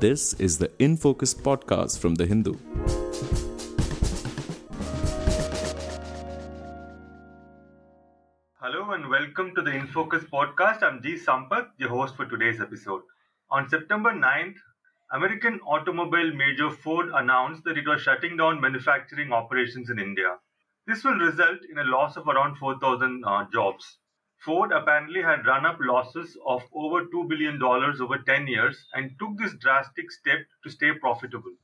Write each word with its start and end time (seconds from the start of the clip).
This 0.00 0.32
is 0.40 0.56
the 0.56 0.70
In 0.78 0.96
Focus 0.96 1.34
podcast 1.34 1.98
from 1.98 2.14
The 2.14 2.24
Hindu. 2.24 2.54
Hello 8.62 8.92
and 8.92 9.10
welcome 9.10 9.54
to 9.54 9.60
the 9.60 9.72
In 9.72 9.86
Focus 9.88 10.24
podcast. 10.32 10.82
I'm 10.82 11.02
G. 11.02 11.18
Sampath, 11.18 11.66
the 11.78 11.86
host 11.86 12.16
for 12.16 12.24
today's 12.24 12.62
episode. 12.62 13.02
On 13.50 13.68
September 13.68 14.12
9th, 14.12 14.56
American 15.12 15.60
automobile 15.66 16.32
major 16.32 16.70
Ford 16.70 17.10
announced 17.14 17.64
that 17.64 17.76
it 17.76 17.86
was 17.86 18.00
shutting 18.00 18.38
down 18.38 18.58
manufacturing 18.58 19.34
operations 19.34 19.90
in 19.90 19.98
India. 19.98 20.36
This 20.86 21.04
will 21.04 21.18
result 21.18 21.58
in 21.70 21.76
a 21.76 21.84
loss 21.84 22.16
of 22.16 22.26
around 22.26 22.56
4,000 22.56 23.22
uh, 23.26 23.44
jobs. 23.52 23.98
Ford 24.44 24.72
apparently 24.72 25.20
had 25.20 25.46
run 25.46 25.66
up 25.66 25.76
losses 25.80 26.36
of 26.46 26.62
over 26.72 27.04
$2 27.04 27.28
billion 27.28 27.62
over 27.62 28.18
10 28.18 28.46
years 28.46 28.86
and 28.94 29.18
took 29.18 29.36
this 29.36 29.54
drastic 29.56 30.10
step 30.10 30.38
to 30.64 30.70
stay 30.70 30.92
profitable. 30.94 31.54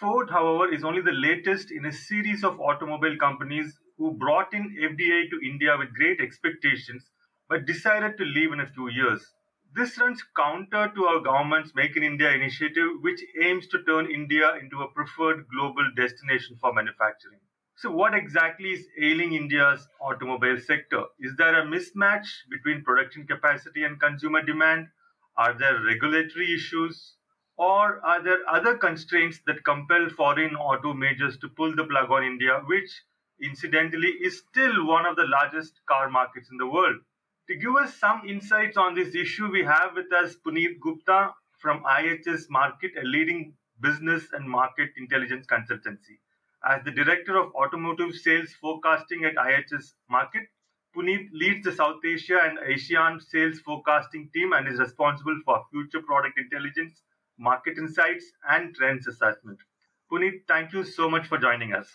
Ford, 0.00 0.30
however, 0.30 0.72
is 0.72 0.82
only 0.82 1.02
the 1.02 1.12
latest 1.12 1.70
in 1.70 1.84
a 1.84 1.92
series 1.92 2.42
of 2.42 2.58
automobile 2.58 3.18
companies 3.18 3.78
who 3.98 4.16
brought 4.16 4.54
in 4.54 4.74
FDI 4.80 5.28
to 5.28 5.46
India 5.46 5.76
with 5.76 5.94
great 5.94 6.20
expectations 6.20 7.10
but 7.50 7.66
decided 7.66 8.16
to 8.16 8.24
leave 8.24 8.52
in 8.52 8.60
a 8.60 8.66
few 8.66 8.88
years. 8.88 9.34
This 9.74 9.98
runs 9.98 10.22
counter 10.34 10.90
to 10.94 11.04
our 11.04 11.20
government's 11.20 11.74
Make 11.74 11.96
in 11.96 12.02
India 12.02 12.30
initiative, 12.32 13.02
which 13.02 13.22
aims 13.42 13.66
to 13.68 13.82
turn 13.84 14.10
India 14.10 14.54
into 14.54 14.80
a 14.80 14.90
preferred 14.90 15.46
global 15.48 15.90
destination 15.94 16.56
for 16.56 16.72
manufacturing. 16.72 17.40
So, 17.76 17.90
what 17.90 18.14
exactly 18.14 18.70
is 18.72 18.86
ailing 19.00 19.32
India's 19.32 19.88
automobile 20.00 20.58
sector? 20.60 21.04
Is 21.18 21.34
there 21.36 21.60
a 21.60 21.66
mismatch 21.66 22.28
between 22.50 22.84
production 22.84 23.26
capacity 23.26 23.84
and 23.84 23.98
consumer 23.98 24.42
demand? 24.42 24.88
Are 25.36 25.52
there 25.58 25.82
regulatory 25.82 26.54
issues? 26.54 27.16
Or 27.56 28.04
are 28.04 28.22
there 28.22 28.38
other 28.48 28.76
constraints 28.76 29.40
that 29.46 29.64
compel 29.64 30.08
foreign 30.10 30.54
auto 30.54 30.92
majors 30.92 31.38
to 31.38 31.48
pull 31.48 31.74
the 31.74 31.84
plug 31.84 32.10
on 32.10 32.24
India, 32.24 32.60
which 32.66 32.90
incidentally 33.40 34.08
is 34.08 34.38
still 34.48 34.86
one 34.86 35.06
of 35.06 35.16
the 35.16 35.26
largest 35.26 35.80
car 35.86 36.08
markets 36.10 36.50
in 36.50 36.58
the 36.58 36.66
world? 36.66 37.00
To 37.48 37.56
give 37.56 37.74
us 37.76 37.96
some 37.96 38.22
insights 38.28 38.76
on 38.76 38.94
this 38.94 39.14
issue, 39.14 39.50
we 39.50 39.64
have 39.64 39.94
with 39.96 40.12
us 40.12 40.36
Puneet 40.36 40.78
Gupta 40.80 41.34
from 41.58 41.82
IHS 41.84 42.48
Markit, 42.48 42.96
a 43.00 43.04
leading 43.04 43.54
business 43.80 44.28
and 44.32 44.48
market 44.48 44.90
intelligence 44.96 45.46
consultancy. 45.46 46.18
As 46.64 46.84
the 46.84 46.92
Director 46.92 47.36
of 47.38 47.52
Automotive 47.54 48.14
Sales 48.14 48.52
Forecasting 48.60 49.24
at 49.24 49.34
IHS 49.34 49.94
Markit, 50.08 50.46
Puneet 50.94 51.30
leads 51.32 51.64
the 51.64 51.72
South 51.72 52.04
Asia 52.04 52.38
and 52.44 52.58
ASEAN 52.58 53.20
sales 53.20 53.58
forecasting 53.60 54.30
team 54.32 54.52
and 54.52 54.68
is 54.68 54.78
responsible 54.78 55.40
for 55.44 55.64
future 55.70 56.02
product 56.02 56.38
intelligence, 56.38 57.00
market 57.38 57.78
insights, 57.78 58.30
and 58.48 58.74
trends 58.74 59.08
assessment. 59.08 59.58
Puneet, 60.10 60.46
thank 60.46 60.72
you 60.72 60.84
so 60.84 61.08
much 61.08 61.26
for 61.26 61.38
joining 61.38 61.74
us. 61.74 61.88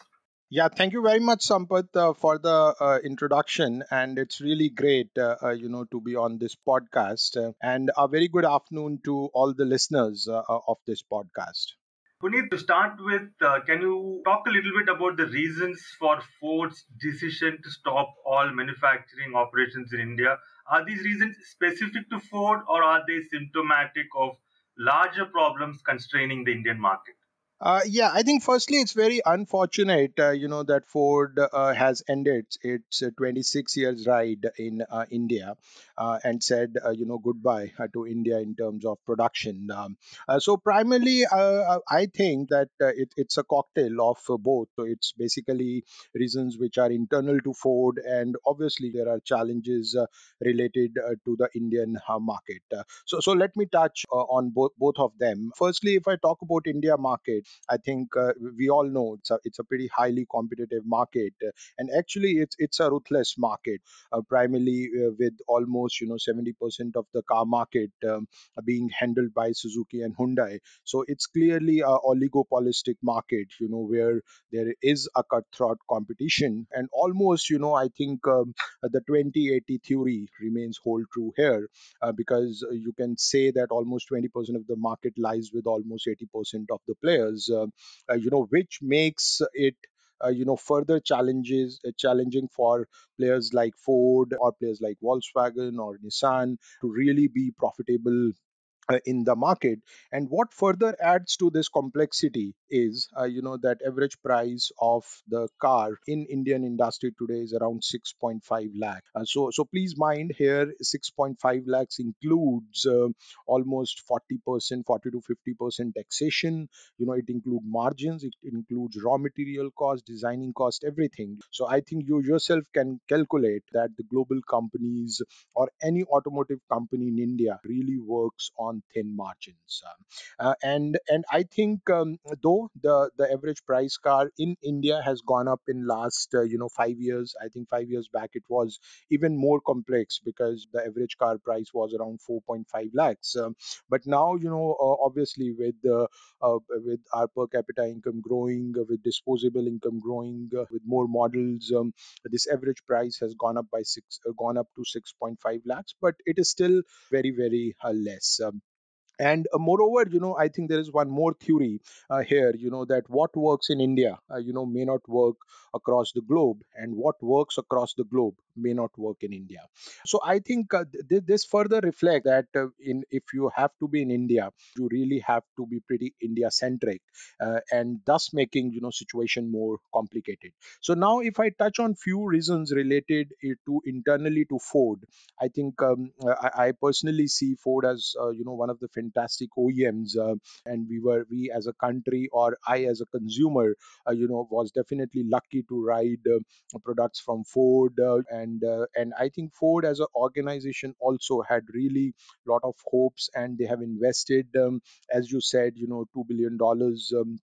Yeah, 0.49 0.67
thank 0.67 0.93
you 0.93 1.01
very 1.01 1.19
much, 1.19 1.47
Sampath, 1.47 1.95
uh, 1.95 2.13
for 2.13 2.37
the 2.37 2.75
uh, 2.79 2.99
introduction, 3.03 3.83
and 3.91 4.17
it's 4.17 4.41
really 4.41 4.69
great, 4.69 5.11
uh, 5.17 5.35
uh 5.43 5.49
you 5.51 5.69
know, 5.69 5.85
to 5.85 6.01
be 6.01 6.15
on 6.15 6.39
this 6.39 6.55
podcast. 6.55 7.37
Uh, 7.37 7.53
and 7.61 7.91
a 7.95 8.07
very 8.07 8.27
good 8.27 8.45
afternoon 8.45 8.99
to 9.05 9.29
all 9.33 9.53
the 9.53 9.65
listeners 9.65 10.27
uh, 10.27 10.41
of 10.47 10.77
this 10.87 11.03
podcast. 11.03 11.73
Puneet, 12.21 12.51
to 12.51 12.59
start 12.59 13.03
with, 13.03 13.27
uh, 13.41 13.59
can 13.61 13.81
you 13.81 14.21
talk 14.23 14.45
a 14.45 14.51
little 14.51 14.71
bit 14.77 14.87
about 14.87 15.17
the 15.17 15.25
reasons 15.25 15.83
for 15.97 16.21
Ford's 16.39 16.83
decision 17.01 17.59
to 17.63 17.71
stop 17.71 18.13
all 18.23 18.51
manufacturing 18.51 19.35
operations 19.35 19.91
in 19.93 19.99
India? 19.99 20.37
Are 20.67 20.85
these 20.85 21.01
reasons 21.03 21.37
specific 21.47 22.07
to 22.11 22.19
Ford 22.19 22.61
or 22.67 22.83
are 22.83 23.03
they 23.07 23.21
symptomatic 23.23 24.05
of 24.15 24.37
larger 24.77 25.25
problems 25.25 25.81
constraining 25.81 26.43
the 26.43 26.51
Indian 26.51 26.79
market? 26.79 27.16
Uh, 27.59 27.81
yeah, 27.87 28.11
I 28.13 28.21
think 28.21 28.43
firstly 28.43 28.77
it's 28.77 28.93
very 28.93 29.19
unfortunate, 29.25 30.13
uh, 30.19 30.29
you 30.29 30.47
know, 30.47 30.61
that 30.61 30.85
Ford 30.85 31.39
uh, 31.39 31.73
has 31.73 32.03
ended 32.07 32.45
its 32.61 33.01
uh, 33.01 33.09
26 33.17 33.75
years 33.75 34.05
ride 34.05 34.45
in 34.59 34.83
uh, 34.87 35.05
India 35.09 35.55
uh, 35.97 36.19
and 36.23 36.43
said, 36.43 36.75
you 36.93 37.07
know, 37.07 37.17
goodbye 37.17 37.71
to 37.93 38.05
India 38.05 38.37
in 38.37 38.53
terms 38.55 38.85
of 38.85 38.99
production. 39.07 39.69
Um, 39.71 39.97
so 40.37 40.57
primarily, 40.57 41.25
I 41.31 42.05
think 42.15 42.49
that 42.49 42.69
it, 42.79 43.09
it's 43.17 43.39
a 43.39 43.43
cocktail 43.43 44.07
of 44.07 44.19
both. 44.39 44.67
So 44.75 44.83
it's 44.83 45.13
basically 45.13 45.83
reasons 46.13 46.59
which 46.59 46.77
are 46.77 46.91
internal 46.91 47.39
to 47.39 47.53
Ford, 47.53 47.99
and 48.07 48.35
obviously 48.45 48.91
there 48.91 49.09
are 49.09 49.19
challenges 49.21 49.97
related 50.41 50.93
to 51.25 51.35
the 51.39 51.49
Indian 51.55 51.97
market. 52.19 52.61
so, 53.05 53.19
so 53.19 53.31
let 53.33 53.55
me 53.55 53.65
touch 53.65 54.05
on 54.11 54.49
both 54.51 54.71
both 54.77 54.95
of 54.99 55.11
them. 55.17 55.51
Firstly, 55.57 55.95
if 55.95 56.07
I 56.07 56.17
talk 56.17 56.39
about 56.43 56.67
India 56.67 56.97
market. 56.97 57.46
I 57.69 57.77
think 57.77 58.15
uh, 58.17 58.33
we 58.57 58.69
all 58.69 58.87
know 58.87 59.15
it's 59.19 59.31
a 59.31 59.39
it's 59.43 59.59
a 59.59 59.63
pretty 59.63 59.89
highly 59.95 60.25
competitive 60.29 60.83
market, 60.85 61.33
uh, 61.45 61.51
and 61.77 61.89
actually 61.97 62.33
it's 62.33 62.55
it's 62.59 62.79
a 62.79 62.89
ruthless 62.89 63.35
market, 63.37 63.81
uh, 64.11 64.21
primarily 64.27 64.89
uh, 64.97 65.11
with 65.19 65.33
almost 65.47 66.01
you 66.01 66.07
know 66.07 66.17
seventy 66.17 66.53
percent 66.53 66.95
of 66.95 67.05
the 67.13 67.21
car 67.23 67.45
market 67.45 67.91
um, 68.07 68.27
being 68.65 68.89
handled 68.89 69.33
by 69.33 69.51
Suzuki 69.51 70.01
and 70.01 70.15
Hyundai. 70.17 70.59
So 70.83 71.03
it's 71.07 71.25
clearly 71.27 71.79
a 71.79 71.97
oligopolistic 72.11 72.95
market, 73.01 73.47
you 73.59 73.69
know, 73.69 73.85
where 73.85 74.21
there 74.51 74.73
is 74.81 75.09
a 75.15 75.23
cutthroat 75.23 75.77
competition, 75.89 76.67
and 76.71 76.87
almost 76.91 77.49
you 77.49 77.59
know 77.59 77.73
I 77.73 77.87
think 77.97 78.27
um, 78.27 78.53
the 78.83 79.01
2080 79.07 79.79
theory 79.85 80.27
remains 80.41 80.79
hold 80.83 81.05
true 81.13 81.33
here, 81.37 81.69
uh, 82.01 82.11
because 82.11 82.65
you 82.71 82.93
can 82.93 83.17
say 83.17 83.51
that 83.51 83.67
almost 83.71 84.07
20% 84.09 84.55
of 84.55 84.67
the 84.67 84.75
market 84.75 85.13
lies 85.17 85.49
with 85.53 85.65
almost 85.67 86.07
80% 86.07 86.67
of 86.71 86.79
the 86.87 86.95
players 86.95 87.36
uh, 87.49 87.67
uh, 88.11 88.15
you 88.15 88.29
know 88.29 88.45
which 88.49 88.79
makes 88.81 89.41
it 89.53 89.75
uh, 90.23 90.29
you 90.29 90.45
know 90.45 90.55
further 90.55 90.99
challenges 90.99 91.79
uh, 91.87 91.91
challenging 91.97 92.47
for 92.55 92.87
players 93.17 93.51
like 93.53 93.73
ford 93.85 94.33
or 94.39 94.51
players 94.53 94.79
like 94.81 94.97
volkswagen 95.03 95.79
or 95.85 95.97
nissan 96.05 96.57
to 96.81 96.91
really 96.91 97.27
be 97.27 97.51
profitable 97.63 98.31
uh, 98.89 98.99
in 99.05 99.23
the 99.23 99.35
market. 99.35 99.79
And 100.11 100.27
what 100.29 100.53
further 100.53 100.95
adds 101.01 101.35
to 101.37 101.49
this 101.49 101.69
complexity 101.69 102.55
is 102.69 103.07
uh, 103.17 103.23
you 103.23 103.41
know 103.41 103.57
that 103.57 103.79
average 103.85 104.21
price 104.21 104.71
of 104.81 105.05
the 105.29 105.47
car 105.61 105.91
in 106.07 106.25
indian 106.29 106.63
industry 106.65 107.11
today 107.17 107.39
is 107.39 107.53
around 107.53 107.83
6.5 107.83 108.71
lakh. 108.77 109.03
Uh, 109.15 109.23
so 109.25 109.49
so 109.51 109.63
please 109.63 109.95
mind 109.97 110.33
here 110.37 110.73
6.5 110.83 111.63
lakhs 111.67 111.99
includes 111.99 112.85
uh, 112.85 113.07
almost 113.45 114.01
40% 114.07 114.85
40 114.85 115.11
to 115.11 115.21
50% 115.21 115.93
taxation. 115.95 116.67
You 116.97 117.05
know 117.05 117.13
it 117.13 117.29
includes 117.29 117.63
margins 117.65 118.23
it 118.23 118.35
includes 118.43 119.01
raw 119.03 119.17
material 119.17 119.71
cost 119.71 120.05
designing 120.05 120.53
cost 120.53 120.83
everything. 120.85 121.39
So 121.51 121.67
i 121.67 121.81
think 121.81 122.05
you 122.07 122.21
yourself 122.21 122.63
can 122.73 122.99
calculate 123.07 123.63
that 123.73 123.89
the 123.97 124.03
global 124.03 124.39
companies 124.49 125.21
or 125.55 125.69
any 125.81 126.03
automotive 126.05 126.59
company 126.71 127.07
in 127.07 127.19
india 127.19 127.59
really 127.63 127.97
works 127.99 128.51
on 128.57 128.76
on 128.77 128.83
thin 128.93 129.15
margins. 129.15 129.81
Um, 129.85 130.05
uh, 130.39 130.53
and 130.63 130.97
and 131.09 131.25
I 131.31 131.43
think 131.43 131.89
um, 131.89 132.17
though 132.41 132.69
the 132.81 133.09
the 133.17 133.31
average 133.31 133.63
price 133.65 133.97
car 133.97 134.29
in 134.37 134.55
India 134.63 135.01
has 135.03 135.21
gone 135.21 135.47
up 135.47 135.61
in 135.67 135.87
last 135.87 136.33
uh, 136.33 136.41
you 136.41 136.57
know 136.57 136.69
five 136.69 136.99
years. 136.99 137.35
I 137.43 137.47
think 137.49 137.69
five 137.69 137.89
years 137.89 138.09
back 138.11 138.31
it 138.33 138.43
was 138.49 138.79
even 139.09 139.37
more 139.37 139.59
complex 139.61 140.19
because 140.23 140.67
the 140.73 140.85
average 140.85 141.17
car 141.17 141.37
price 141.37 141.73
was 141.73 141.93
around 141.93 142.19
4.5 142.29 142.89
lakhs. 142.93 143.35
Um, 143.35 143.55
but 143.89 144.01
now 144.05 144.35
you 144.35 144.49
know 144.49 144.75
uh, 144.79 145.05
obviously 145.05 145.51
with 145.57 145.75
uh, 145.85 146.07
uh, 146.41 146.59
with 146.69 146.99
our 147.13 147.27
per 147.27 147.47
capita 147.47 147.85
income 147.85 148.21
growing, 148.21 148.73
uh, 148.79 148.83
with 148.89 149.03
disposable 149.03 149.67
income 149.67 149.99
growing, 149.99 150.49
with 150.51 150.81
more 150.85 151.07
models, 151.07 151.71
um, 151.75 151.93
this 152.25 152.47
average 152.47 152.83
price 152.85 153.17
has 153.21 153.33
gone 153.35 153.57
up 153.57 153.65
by 153.71 153.81
six, 153.83 154.19
gone 154.37 154.57
up 154.57 154.67
to 154.75 154.83
6.5 154.83 155.61
lakhs. 155.65 155.95
But 156.01 156.15
it 156.25 156.37
is 156.37 156.49
still 156.49 156.81
very 157.11 157.31
very 157.31 157.75
less. 157.93 158.39
Um, 158.43 158.61
and 159.19 159.47
uh, 159.53 159.57
moreover 159.57 160.03
you 160.11 160.19
know 160.19 160.35
i 160.37 160.47
think 160.47 160.69
there 160.69 160.79
is 160.79 160.91
one 160.91 161.09
more 161.09 161.33
theory 161.33 161.79
uh, 162.09 162.21
here 162.21 162.53
you 162.57 162.69
know 162.69 162.85
that 162.85 163.03
what 163.09 163.35
works 163.35 163.69
in 163.69 163.79
india 163.81 164.17
uh, 164.33 164.37
you 164.37 164.53
know 164.53 164.65
may 164.65 164.85
not 164.85 165.07
work 165.07 165.37
across 165.73 166.11
the 166.13 166.21
globe 166.21 166.59
and 166.75 166.95
what 166.95 167.15
works 167.21 167.57
across 167.57 167.93
the 167.95 168.03
globe 168.05 168.35
may 168.57 168.73
not 168.73 168.91
work 168.97 169.17
in 169.21 169.33
india. 169.33 169.61
So 170.05 170.19
i 170.23 170.39
think 170.39 170.73
uh, 170.73 170.85
th- 171.09 171.23
this 171.25 171.45
further 171.45 171.79
reflects 171.83 172.25
that 172.25 172.45
uh, 172.55 172.67
in 172.79 173.03
if 173.11 173.23
you 173.33 173.51
have 173.55 173.71
to 173.81 173.87
be 173.87 174.01
in 174.01 174.11
india 174.11 174.49
you 174.77 174.87
really 174.91 175.19
have 175.27 175.43
to 175.57 175.65
be 175.73 175.79
pretty 175.87 176.13
india 176.21 176.49
centric 176.51 177.01
uh, 177.45 177.59
and 177.71 177.99
thus 178.05 178.29
making 178.33 178.71
you 178.73 178.81
know 178.81 178.89
situation 178.91 179.51
more 179.51 179.77
complicated. 179.93 180.51
So 180.81 180.93
now 180.93 181.19
if 181.19 181.39
i 181.39 181.49
touch 181.49 181.79
on 181.79 181.95
few 181.95 182.25
reasons 182.25 182.73
related 182.73 183.33
to 183.65 183.81
internally 183.85 184.45
to 184.51 184.59
ford 184.59 184.99
i 185.41 185.47
think 185.47 185.81
um, 185.81 186.11
I, 186.27 186.49
I, 186.67 186.71
personally 186.81 187.27
see 187.27 187.55
ford 187.63 187.85
as 187.85 188.13
you 188.37 188.43
know 188.45 188.53
one 188.53 188.69
of 188.69 188.79
the 188.79 188.87
fantastic 188.87 189.49
OEMs, 189.57 190.17
uh, 190.17 190.35
and 190.65 190.87
we 190.89 190.99
were 190.99 191.25
we 191.29 191.51
as 191.55 191.67
a 191.67 191.73
country 191.73 192.29
or 192.31 192.57
I 192.67 192.83
as 192.85 193.01
a 193.01 193.05
consumer, 193.05 193.75
uh, 194.07 194.11
you 194.11 194.27
know, 194.27 194.47
was 194.49 194.71
definitely 194.71 195.23
lucky 195.23 195.63
to 195.69 195.83
ride 195.85 196.25
uh, 196.33 196.39
products 196.83 197.19
from 197.19 197.43
Ford, 197.43 197.93
and 198.29 198.46
and 198.47 198.63
uh, 198.63 198.85
and 198.95 199.13
I 199.19 199.29
think 199.29 199.53
Ford 199.53 199.85
as 199.85 199.99
an 199.99 200.07
organization 200.15 200.95
also 200.99 201.41
had 201.49 201.63
really 201.73 202.13
lot 202.47 202.61
of 202.63 202.75
hopes, 202.85 203.29
and 203.35 203.57
they 203.57 203.65
have 203.65 203.81
invested, 203.81 204.47
um, 204.65 204.81
as 205.11 205.31
you 205.31 205.41
said, 205.41 205.73
you 205.75 205.87
know, 205.87 206.05
two 206.13 206.25
billion 206.27 206.57
dollars. 206.57 207.11
Um, 207.21 207.37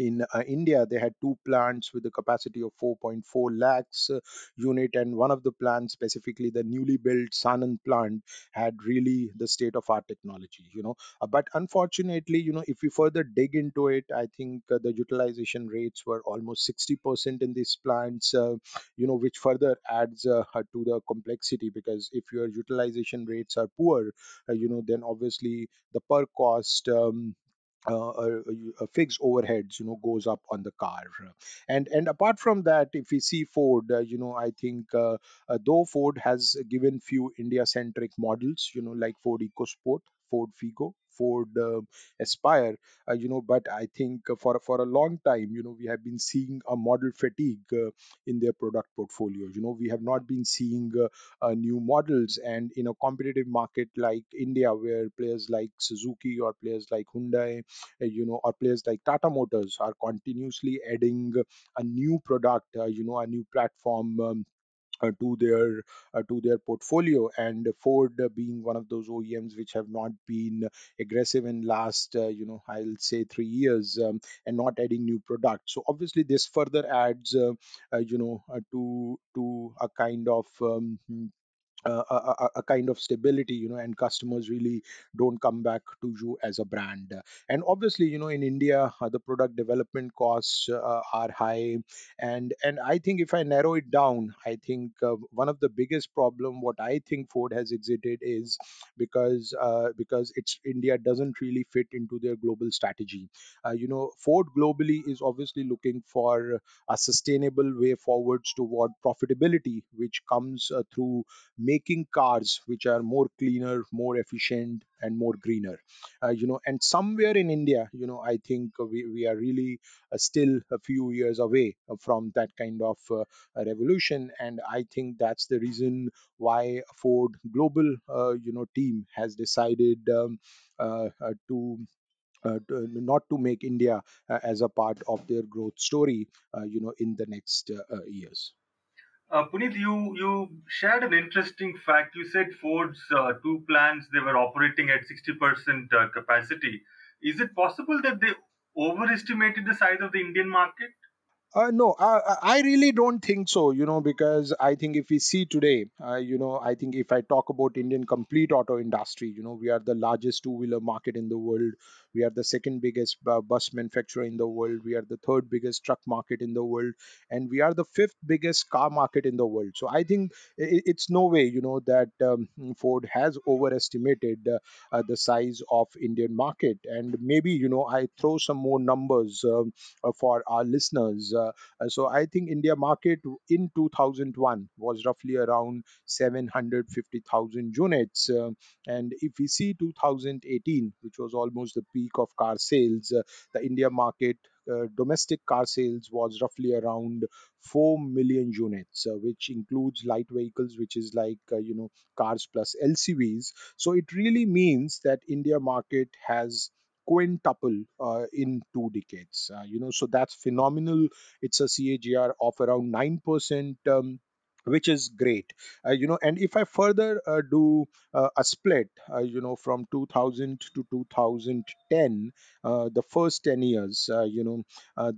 in 0.00 0.22
uh, 0.34 0.42
India, 0.46 0.86
they 0.86 0.98
had 0.98 1.14
two 1.20 1.36
plants 1.46 1.92
with 1.94 2.06
a 2.06 2.10
capacity 2.10 2.62
of 2.62 2.72
4.4 2.82 3.50
lakhs 3.58 4.10
uh, 4.10 4.20
unit, 4.56 4.90
and 4.94 5.14
one 5.16 5.30
of 5.30 5.42
the 5.42 5.52
plants, 5.52 5.92
specifically 5.92 6.50
the 6.50 6.62
newly 6.64 6.96
built 6.96 7.30
Sanand 7.32 7.78
plant, 7.84 8.22
had 8.52 8.74
really 8.84 9.30
the 9.36 9.48
state 9.48 9.76
of 9.76 9.84
art 9.88 10.06
technology. 10.08 10.64
You 10.72 10.82
know, 10.82 10.96
Uh, 11.20 11.26
but 11.26 11.46
unfortunately, 11.54 12.38
you 12.40 12.52
know, 12.52 12.64
if 12.66 12.78
we 12.82 12.90
further 12.90 13.22
dig 13.24 13.54
into 13.54 13.88
it, 13.88 14.04
I 14.14 14.26
think 14.36 14.62
uh, 14.70 14.78
the 14.82 14.92
utilization 14.92 15.66
rates 15.68 16.06
were 16.06 16.22
almost 16.24 16.64
60% 16.64 17.42
in 17.42 17.52
these 17.52 17.76
plants. 17.84 18.34
Uh, 18.34 18.56
you 18.96 19.06
know, 19.06 19.14
which 19.14 19.38
further 19.38 19.76
adds 19.90 20.26
uh, 20.26 20.44
to 20.72 20.84
the 20.84 21.00
complexity 21.08 21.70
because 21.70 22.10
if 22.12 22.24
your 22.32 22.48
utilization 22.48 23.24
rates 23.26 23.56
are 23.56 23.68
poor, 23.76 24.10
you 24.48 24.68
know, 24.68 24.82
then 24.86 25.02
obviously 25.04 25.68
the 25.92 26.00
per 26.00 26.26
cost. 26.36 26.88
Um, 26.88 27.34
uh, 27.86 28.86
fixed 28.94 29.20
overheads 29.20 29.80
you 29.80 29.86
know 29.86 29.98
goes 30.04 30.26
up 30.26 30.40
on 30.50 30.62
the 30.62 30.72
car. 30.80 31.02
And 31.68 31.88
and 31.88 32.08
apart 32.08 32.38
from 32.38 32.62
that 32.64 32.90
if 32.92 33.10
we 33.10 33.20
see 33.20 33.44
ford 33.44 33.90
uh, 33.92 34.00
you 34.00 34.18
know 34.18 34.34
i 34.34 34.50
think 34.60 34.94
uh, 34.94 35.16
uh, 35.48 35.58
though 35.66 35.84
ford 35.84 36.18
has 36.24 36.56
given 36.68 37.00
few 37.00 37.32
india 37.38 37.66
centric 37.66 38.12
models 38.18 38.70
you 38.74 38.82
know 38.82 38.92
like 39.04 39.16
ford 39.24 39.42
ecosport 39.48 40.00
ford 40.30 40.50
figo 40.62 40.92
ford 41.20 41.58
uh, 41.68 41.80
aspire 42.20 42.76
uh, 43.08 43.14
you 43.14 43.28
know 43.28 43.40
but 43.52 43.66
i 43.72 43.86
think 43.96 44.22
for 44.38 44.58
for 44.66 44.80
a 44.80 44.88
long 44.98 45.18
time 45.24 45.48
you 45.58 45.62
know 45.62 45.76
we 45.78 45.86
have 45.86 46.02
been 46.04 46.18
seeing 46.18 46.60
a 46.68 46.76
model 46.76 47.10
fatigue 47.16 47.72
uh, 47.72 47.90
in 48.26 48.38
their 48.40 48.52
product 48.52 48.88
portfolio. 48.96 49.46
You 49.54 49.60
know 49.62 49.76
we 49.78 49.88
have 49.88 50.02
not 50.02 50.26
been 50.26 50.44
seeing 50.44 50.92
uh, 51.42 51.54
new 51.54 51.80
models. 51.80 52.38
And 52.44 52.72
in 52.76 52.86
a 52.86 52.94
competitive 52.94 53.46
market 53.46 53.88
like 53.96 54.24
india 54.38 54.72
where 54.74 55.08
players 55.18 55.48
like 55.50 55.70
suzuki 55.78 56.38
or 56.40 56.52
players 56.62 56.86
like 56.90 57.06
hyundai 57.14 57.62
you 58.00 58.26
know 58.26 58.40
or 58.44 58.52
players 58.52 58.82
like 58.86 59.00
tata 59.04 59.28
motors 59.30 59.76
are 59.80 59.94
continuously 60.04 60.80
adding 60.92 61.32
a 61.78 61.82
new 61.82 62.20
product 62.24 62.66
you 62.88 63.04
know 63.04 63.18
a 63.18 63.26
new 63.26 63.44
platform 63.52 64.18
um, 64.20 64.44
uh, 65.02 65.10
to 65.20 65.36
their 65.40 65.82
uh, 66.14 66.22
to 66.28 66.40
their 66.40 66.58
portfolio 66.58 67.28
and 67.36 67.66
ford 67.80 68.18
being 68.34 68.62
one 68.62 68.76
of 68.76 68.88
those 68.88 69.08
oems 69.08 69.56
which 69.56 69.72
have 69.72 69.88
not 69.88 70.10
been 70.26 70.68
aggressive 71.00 71.44
in 71.46 71.62
last 71.62 72.16
uh, 72.16 72.28
you 72.28 72.46
know 72.46 72.62
i'll 72.68 72.94
say 72.98 73.24
3 73.24 73.44
years 73.46 73.98
um, 74.04 74.20
and 74.46 74.56
not 74.56 74.78
adding 74.78 75.04
new 75.04 75.20
products. 75.26 75.74
So 75.74 75.82
obviously 75.88 76.22
this 76.22 76.46
further 76.46 76.84
adds 76.92 77.34
uh, 77.34 77.52
uh, 77.92 77.98
you 77.98 78.18
know 78.18 78.42
to 78.72 79.18
to 79.34 79.74
a 79.80 79.88
kind 79.88 80.28
of 80.28 80.46
um, 80.60 80.98
a, 81.84 82.48
a, 82.56 82.62
kind 82.62 82.88
of 82.88 83.00
stability 83.00 83.54
you 83.54 83.68
know 83.68 83.76
and 83.76 83.96
customers 83.96 84.50
really 84.50 84.82
don't 85.16 85.40
come 85.40 85.62
back 85.62 85.82
to 86.00 86.14
you 86.20 86.38
as 86.42 86.58
a 86.58 86.64
brand. 86.64 87.12
And 87.48 87.62
obviously 87.66 88.06
you 88.06 88.18
know 88.18 88.28
in 88.28 88.42
india 88.42 88.92
uh, 89.00 89.08
the 89.08 89.20
product 89.20 89.56
development 89.56 90.14
costs 90.14 90.68
uh, 90.68 91.00
are 91.12 91.30
high. 91.30 91.78
And 92.18 92.54
and 92.64 92.78
i 92.80 92.98
think 92.98 93.20
if 93.20 93.34
i 93.34 93.42
narrow 93.42 93.74
it 93.74 93.90
down 93.90 94.34
i 94.46 94.56
think 94.66 94.92
uh, 95.02 95.16
one 95.30 95.48
of 95.48 95.60
the 95.60 95.68
biggest 95.68 96.14
problem 96.14 96.60
what 96.60 96.80
i 96.80 97.00
think 97.08 97.30
ford 97.30 97.52
has 97.52 97.72
exited 97.72 98.18
is 98.22 98.58
because 98.96 99.54
uh, 99.60 99.88
because 99.96 100.32
it's 100.36 100.58
india 100.64 100.98
doesn't 100.98 101.40
really 101.40 101.66
fit 101.72 101.86
into 101.92 102.18
their 102.22 102.36
global 102.36 102.70
strategy. 102.70 103.28
Uh, 103.66 103.70
you 103.70 103.88
know 103.88 104.10
ford 104.18 104.46
globally 104.56 105.00
is 105.06 105.20
obviously 105.22 105.64
looking 105.64 106.02
for 106.06 106.60
a 106.88 106.96
sustainable 106.96 107.72
way 107.80 107.94
forwards 107.94 108.52
toward 108.54 108.90
profitability 109.04 109.82
which 109.96 110.22
comes 110.28 110.70
through 110.94 111.24
making 111.72 112.06
cars 112.18 112.60
which 112.66 112.86
are 112.86 113.02
more 113.02 113.26
cleaner 113.38 113.76
more 113.92 114.16
efficient 114.16 114.82
and 115.02 115.18
more 115.18 115.34
greener 115.46 115.78
uh, 116.22 116.28
you 116.40 116.46
know 116.46 116.60
and 116.66 116.82
somewhere 116.82 117.36
in 117.42 117.50
india 117.50 117.88
you 117.92 118.06
know 118.06 118.20
i 118.32 118.36
think 118.48 118.72
we, 118.92 119.00
we 119.14 119.26
are 119.26 119.36
really 119.36 119.78
uh, 120.12 120.16
still 120.16 120.60
a 120.72 120.78
few 120.78 121.10
years 121.10 121.38
away 121.38 121.76
from 122.00 122.32
that 122.34 122.50
kind 122.56 122.80
of 122.82 122.98
uh, 123.10 123.24
revolution 123.70 124.30
and 124.38 124.60
i 124.70 124.84
think 124.94 125.16
that's 125.18 125.46
the 125.46 125.58
reason 125.60 126.08
why 126.38 126.80
ford 127.02 127.32
global 127.56 127.88
uh, 128.08 128.32
you 128.46 128.52
know 128.52 128.66
team 128.74 129.06
has 129.14 129.34
decided 129.34 129.98
um, 130.20 130.38
uh, 130.78 131.08
uh, 131.20 131.34
to 131.48 131.78
uh, 132.44 132.58
to, 132.68 132.88
not 132.92 133.22
to 133.30 133.38
make 133.38 133.64
India 133.64 134.00
uh, 134.30 134.38
as 134.42 134.62
a 134.62 134.68
part 134.68 134.98
of 135.08 135.26
their 135.26 135.42
growth 135.42 135.78
story, 135.78 136.26
uh, 136.56 136.62
you 136.64 136.80
know, 136.80 136.92
in 136.98 137.14
the 137.16 137.26
next 137.26 137.70
years. 138.08 138.54
Uh, 139.30 139.44
Puneet, 139.44 139.74
you 139.74 140.16
you 140.16 140.48
shared 140.66 141.04
an 141.04 141.12
interesting 141.14 141.74
fact. 141.86 142.16
You 142.16 142.24
said 142.24 142.48
Ford's 142.60 143.00
uh, 143.16 143.32
two 143.44 143.62
plants 143.68 144.08
they 144.12 144.18
were 144.18 144.36
operating 144.36 144.90
at 144.90 145.04
sixty 145.06 145.34
percent 145.34 145.92
uh, 145.94 146.08
capacity. 146.08 146.82
Is 147.22 147.40
it 147.40 147.54
possible 147.54 148.00
that 148.02 148.20
they 148.20 148.32
overestimated 148.76 149.66
the 149.66 149.74
size 149.74 149.98
of 150.00 150.12
the 150.12 150.20
Indian 150.20 150.48
market? 150.48 150.90
Uh, 151.52 151.70
no, 151.72 151.92
uh, 151.98 152.36
I 152.42 152.60
really 152.60 152.92
don't 152.92 153.18
think 153.18 153.48
so, 153.48 153.72
you 153.72 153.84
know, 153.84 154.00
because 154.00 154.54
I 154.60 154.76
think 154.76 154.94
if 154.96 155.10
we 155.10 155.18
see 155.18 155.46
today, 155.46 155.86
uh, 156.00 156.14
you 156.14 156.38
know, 156.38 156.60
I 156.60 156.76
think 156.76 156.94
if 156.94 157.10
I 157.10 157.22
talk 157.22 157.48
about 157.48 157.76
Indian 157.76 158.04
complete 158.04 158.52
auto 158.52 158.78
industry, 158.78 159.32
you 159.36 159.42
know, 159.42 159.58
we 159.60 159.68
are 159.68 159.80
the 159.80 159.96
largest 159.96 160.44
two 160.44 160.52
wheeler 160.52 160.78
market 160.78 161.16
in 161.16 161.28
the 161.28 161.36
world. 161.38 161.72
We 162.14 162.24
are 162.24 162.30
the 162.30 162.44
second 162.44 162.80
biggest 162.82 163.18
bus 163.24 163.72
manufacturer 163.72 164.24
in 164.24 164.36
the 164.36 164.46
world. 164.46 164.80
We 164.84 164.94
are 164.94 165.04
the 165.08 165.18
third 165.18 165.48
biggest 165.50 165.84
truck 165.84 166.00
market 166.06 166.40
in 166.40 166.54
the 166.54 166.64
world. 166.64 166.94
And 167.30 167.48
we 167.50 167.60
are 167.60 167.74
the 167.74 167.84
fifth 167.84 168.16
biggest 168.26 168.68
car 168.70 168.90
market 168.90 169.26
in 169.26 169.36
the 169.36 169.46
world. 169.46 169.72
So 169.76 169.88
I 169.88 170.02
think 170.04 170.32
it's 170.56 171.10
no 171.10 171.26
way, 171.26 171.44
you 171.44 171.60
know, 171.60 171.80
that 171.86 172.10
um, 172.24 172.48
Ford 172.76 173.08
has 173.12 173.38
overestimated 173.46 174.46
uh, 174.48 174.58
uh, 174.92 175.02
the 175.06 175.16
size 175.16 175.60
of 175.70 175.88
Indian 176.00 176.34
market. 176.34 176.78
And 176.84 177.16
maybe, 177.20 177.52
you 177.52 177.68
know, 177.68 177.86
I 177.86 178.08
throw 178.20 178.38
some 178.38 178.56
more 178.56 178.80
numbers 178.80 179.44
um, 179.44 179.72
uh, 180.04 180.12
for 180.18 180.42
our 180.46 180.64
listeners. 180.64 181.32
Uh, 181.36 181.52
uh, 181.80 181.88
so 181.88 182.08
I 182.08 182.26
think 182.26 182.50
India 182.50 182.76
market 182.76 183.20
in 183.48 183.70
2001 183.74 184.68
was 184.78 185.04
roughly 185.04 185.36
around 185.36 185.84
750,000 186.06 187.74
units. 187.76 188.28
Uh, 188.30 188.50
and 188.86 189.12
if 189.20 189.32
we 189.38 189.46
see 189.46 189.74
2018, 189.74 190.92
which 191.02 191.18
was 191.18 191.34
almost 191.34 191.74
the 191.74 191.82
peak 192.00 192.18
of 192.18 192.34
car 192.36 192.56
sales, 192.58 193.12
uh, 193.12 193.22
the 193.54 193.64
India 193.64 193.90
market 193.90 194.36
uh, 194.70 194.86
domestic 194.96 195.44
car 195.46 195.66
sales 195.66 196.08
was 196.12 196.40
roughly 196.40 196.74
around 196.74 197.24
4 197.60 197.98
million 197.98 198.50
units 198.52 199.06
uh, 199.06 199.14
which 199.14 199.50
includes 199.50 200.04
light 200.04 200.26
vehicles 200.30 200.76
which 200.78 200.96
is 200.96 201.12
like 201.14 201.38
uh, 201.52 201.56
you 201.56 201.74
know 201.74 201.90
cars 202.16 202.48
plus 202.52 202.76
lcvs 202.84 203.52
so 203.76 203.92
it 203.92 204.12
really 204.12 204.46
means 204.46 205.00
that 205.04 205.20
india 205.28 205.58
market 205.58 206.08
has 206.26 206.70
quintuple 207.06 207.82
uh, 207.98 208.24
in 208.32 208.62
two 208.72 208.90
decades 208.94 209.50
uh, 209.56 209.62
you 209.66 209.80
know 209.80 209.90
so 209.90 210.06
that's 210.06 210.34
phenomenal 210.34 211.08
it's 211.42 211.60
a 211.60 211.64
CAGR 211.64 212.32
of 212.40 212.54
around 212.60 212.92
9%. 212.92 213.76
Um, 213.88 214.20
which 214.64 214.88
is 214.88 215.08
great. 215.08 215.52
Uh, 215.86 215.92
you 215.92 216.06
know 216.06 216.18
and 216.22 216.38
if 216.38 216.56
i 216.56 216.64
further 216.64 217.20
uh, 217.26 217.40
do 217.50 217.86
uh, 218.14 218.28
a 218.36 218.44
split 218.44 218.88
uh, 219.12 219.18
you 219.18 219.40
know 219.40 219.56
from 219.56 219.86
2000 219.90 220.60
to 220.74 220.84
2010 220.90 222.32
uh, 222.64 222.88
the 222.92 223.02
first 223.02 223.44
10 223.44 223.62
years 223.62 224.08
uh, 224.12 224.22
you 224.22 224.44
know 224.44 224.64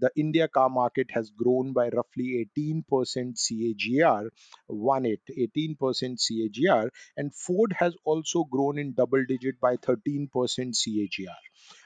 the 0.02 0.10
india 0.16 0.48
car 0.48 0.68
market 0.70 1.10
has 1.10 1.30
grown 1.30 1.72
by 1.72 1.88
roughly 1.88 2.48
18% 2.56 3.34
cagr 3.44 4.28
1 4.66 5.06
8 5.06 5.20
18% 5.38 6.18
cagr 6.26 6.88
and 7.16 7.34
ford 7.34 7.74
has 7.78 7.94
also 8.04 8.44
grown 8.44 8.78
in 8.78 8.92
double 8.92 9.24
digit 9.26 9.60
by 9.60 9.76
13% 9.76 10.28
cagr 10.28 11.36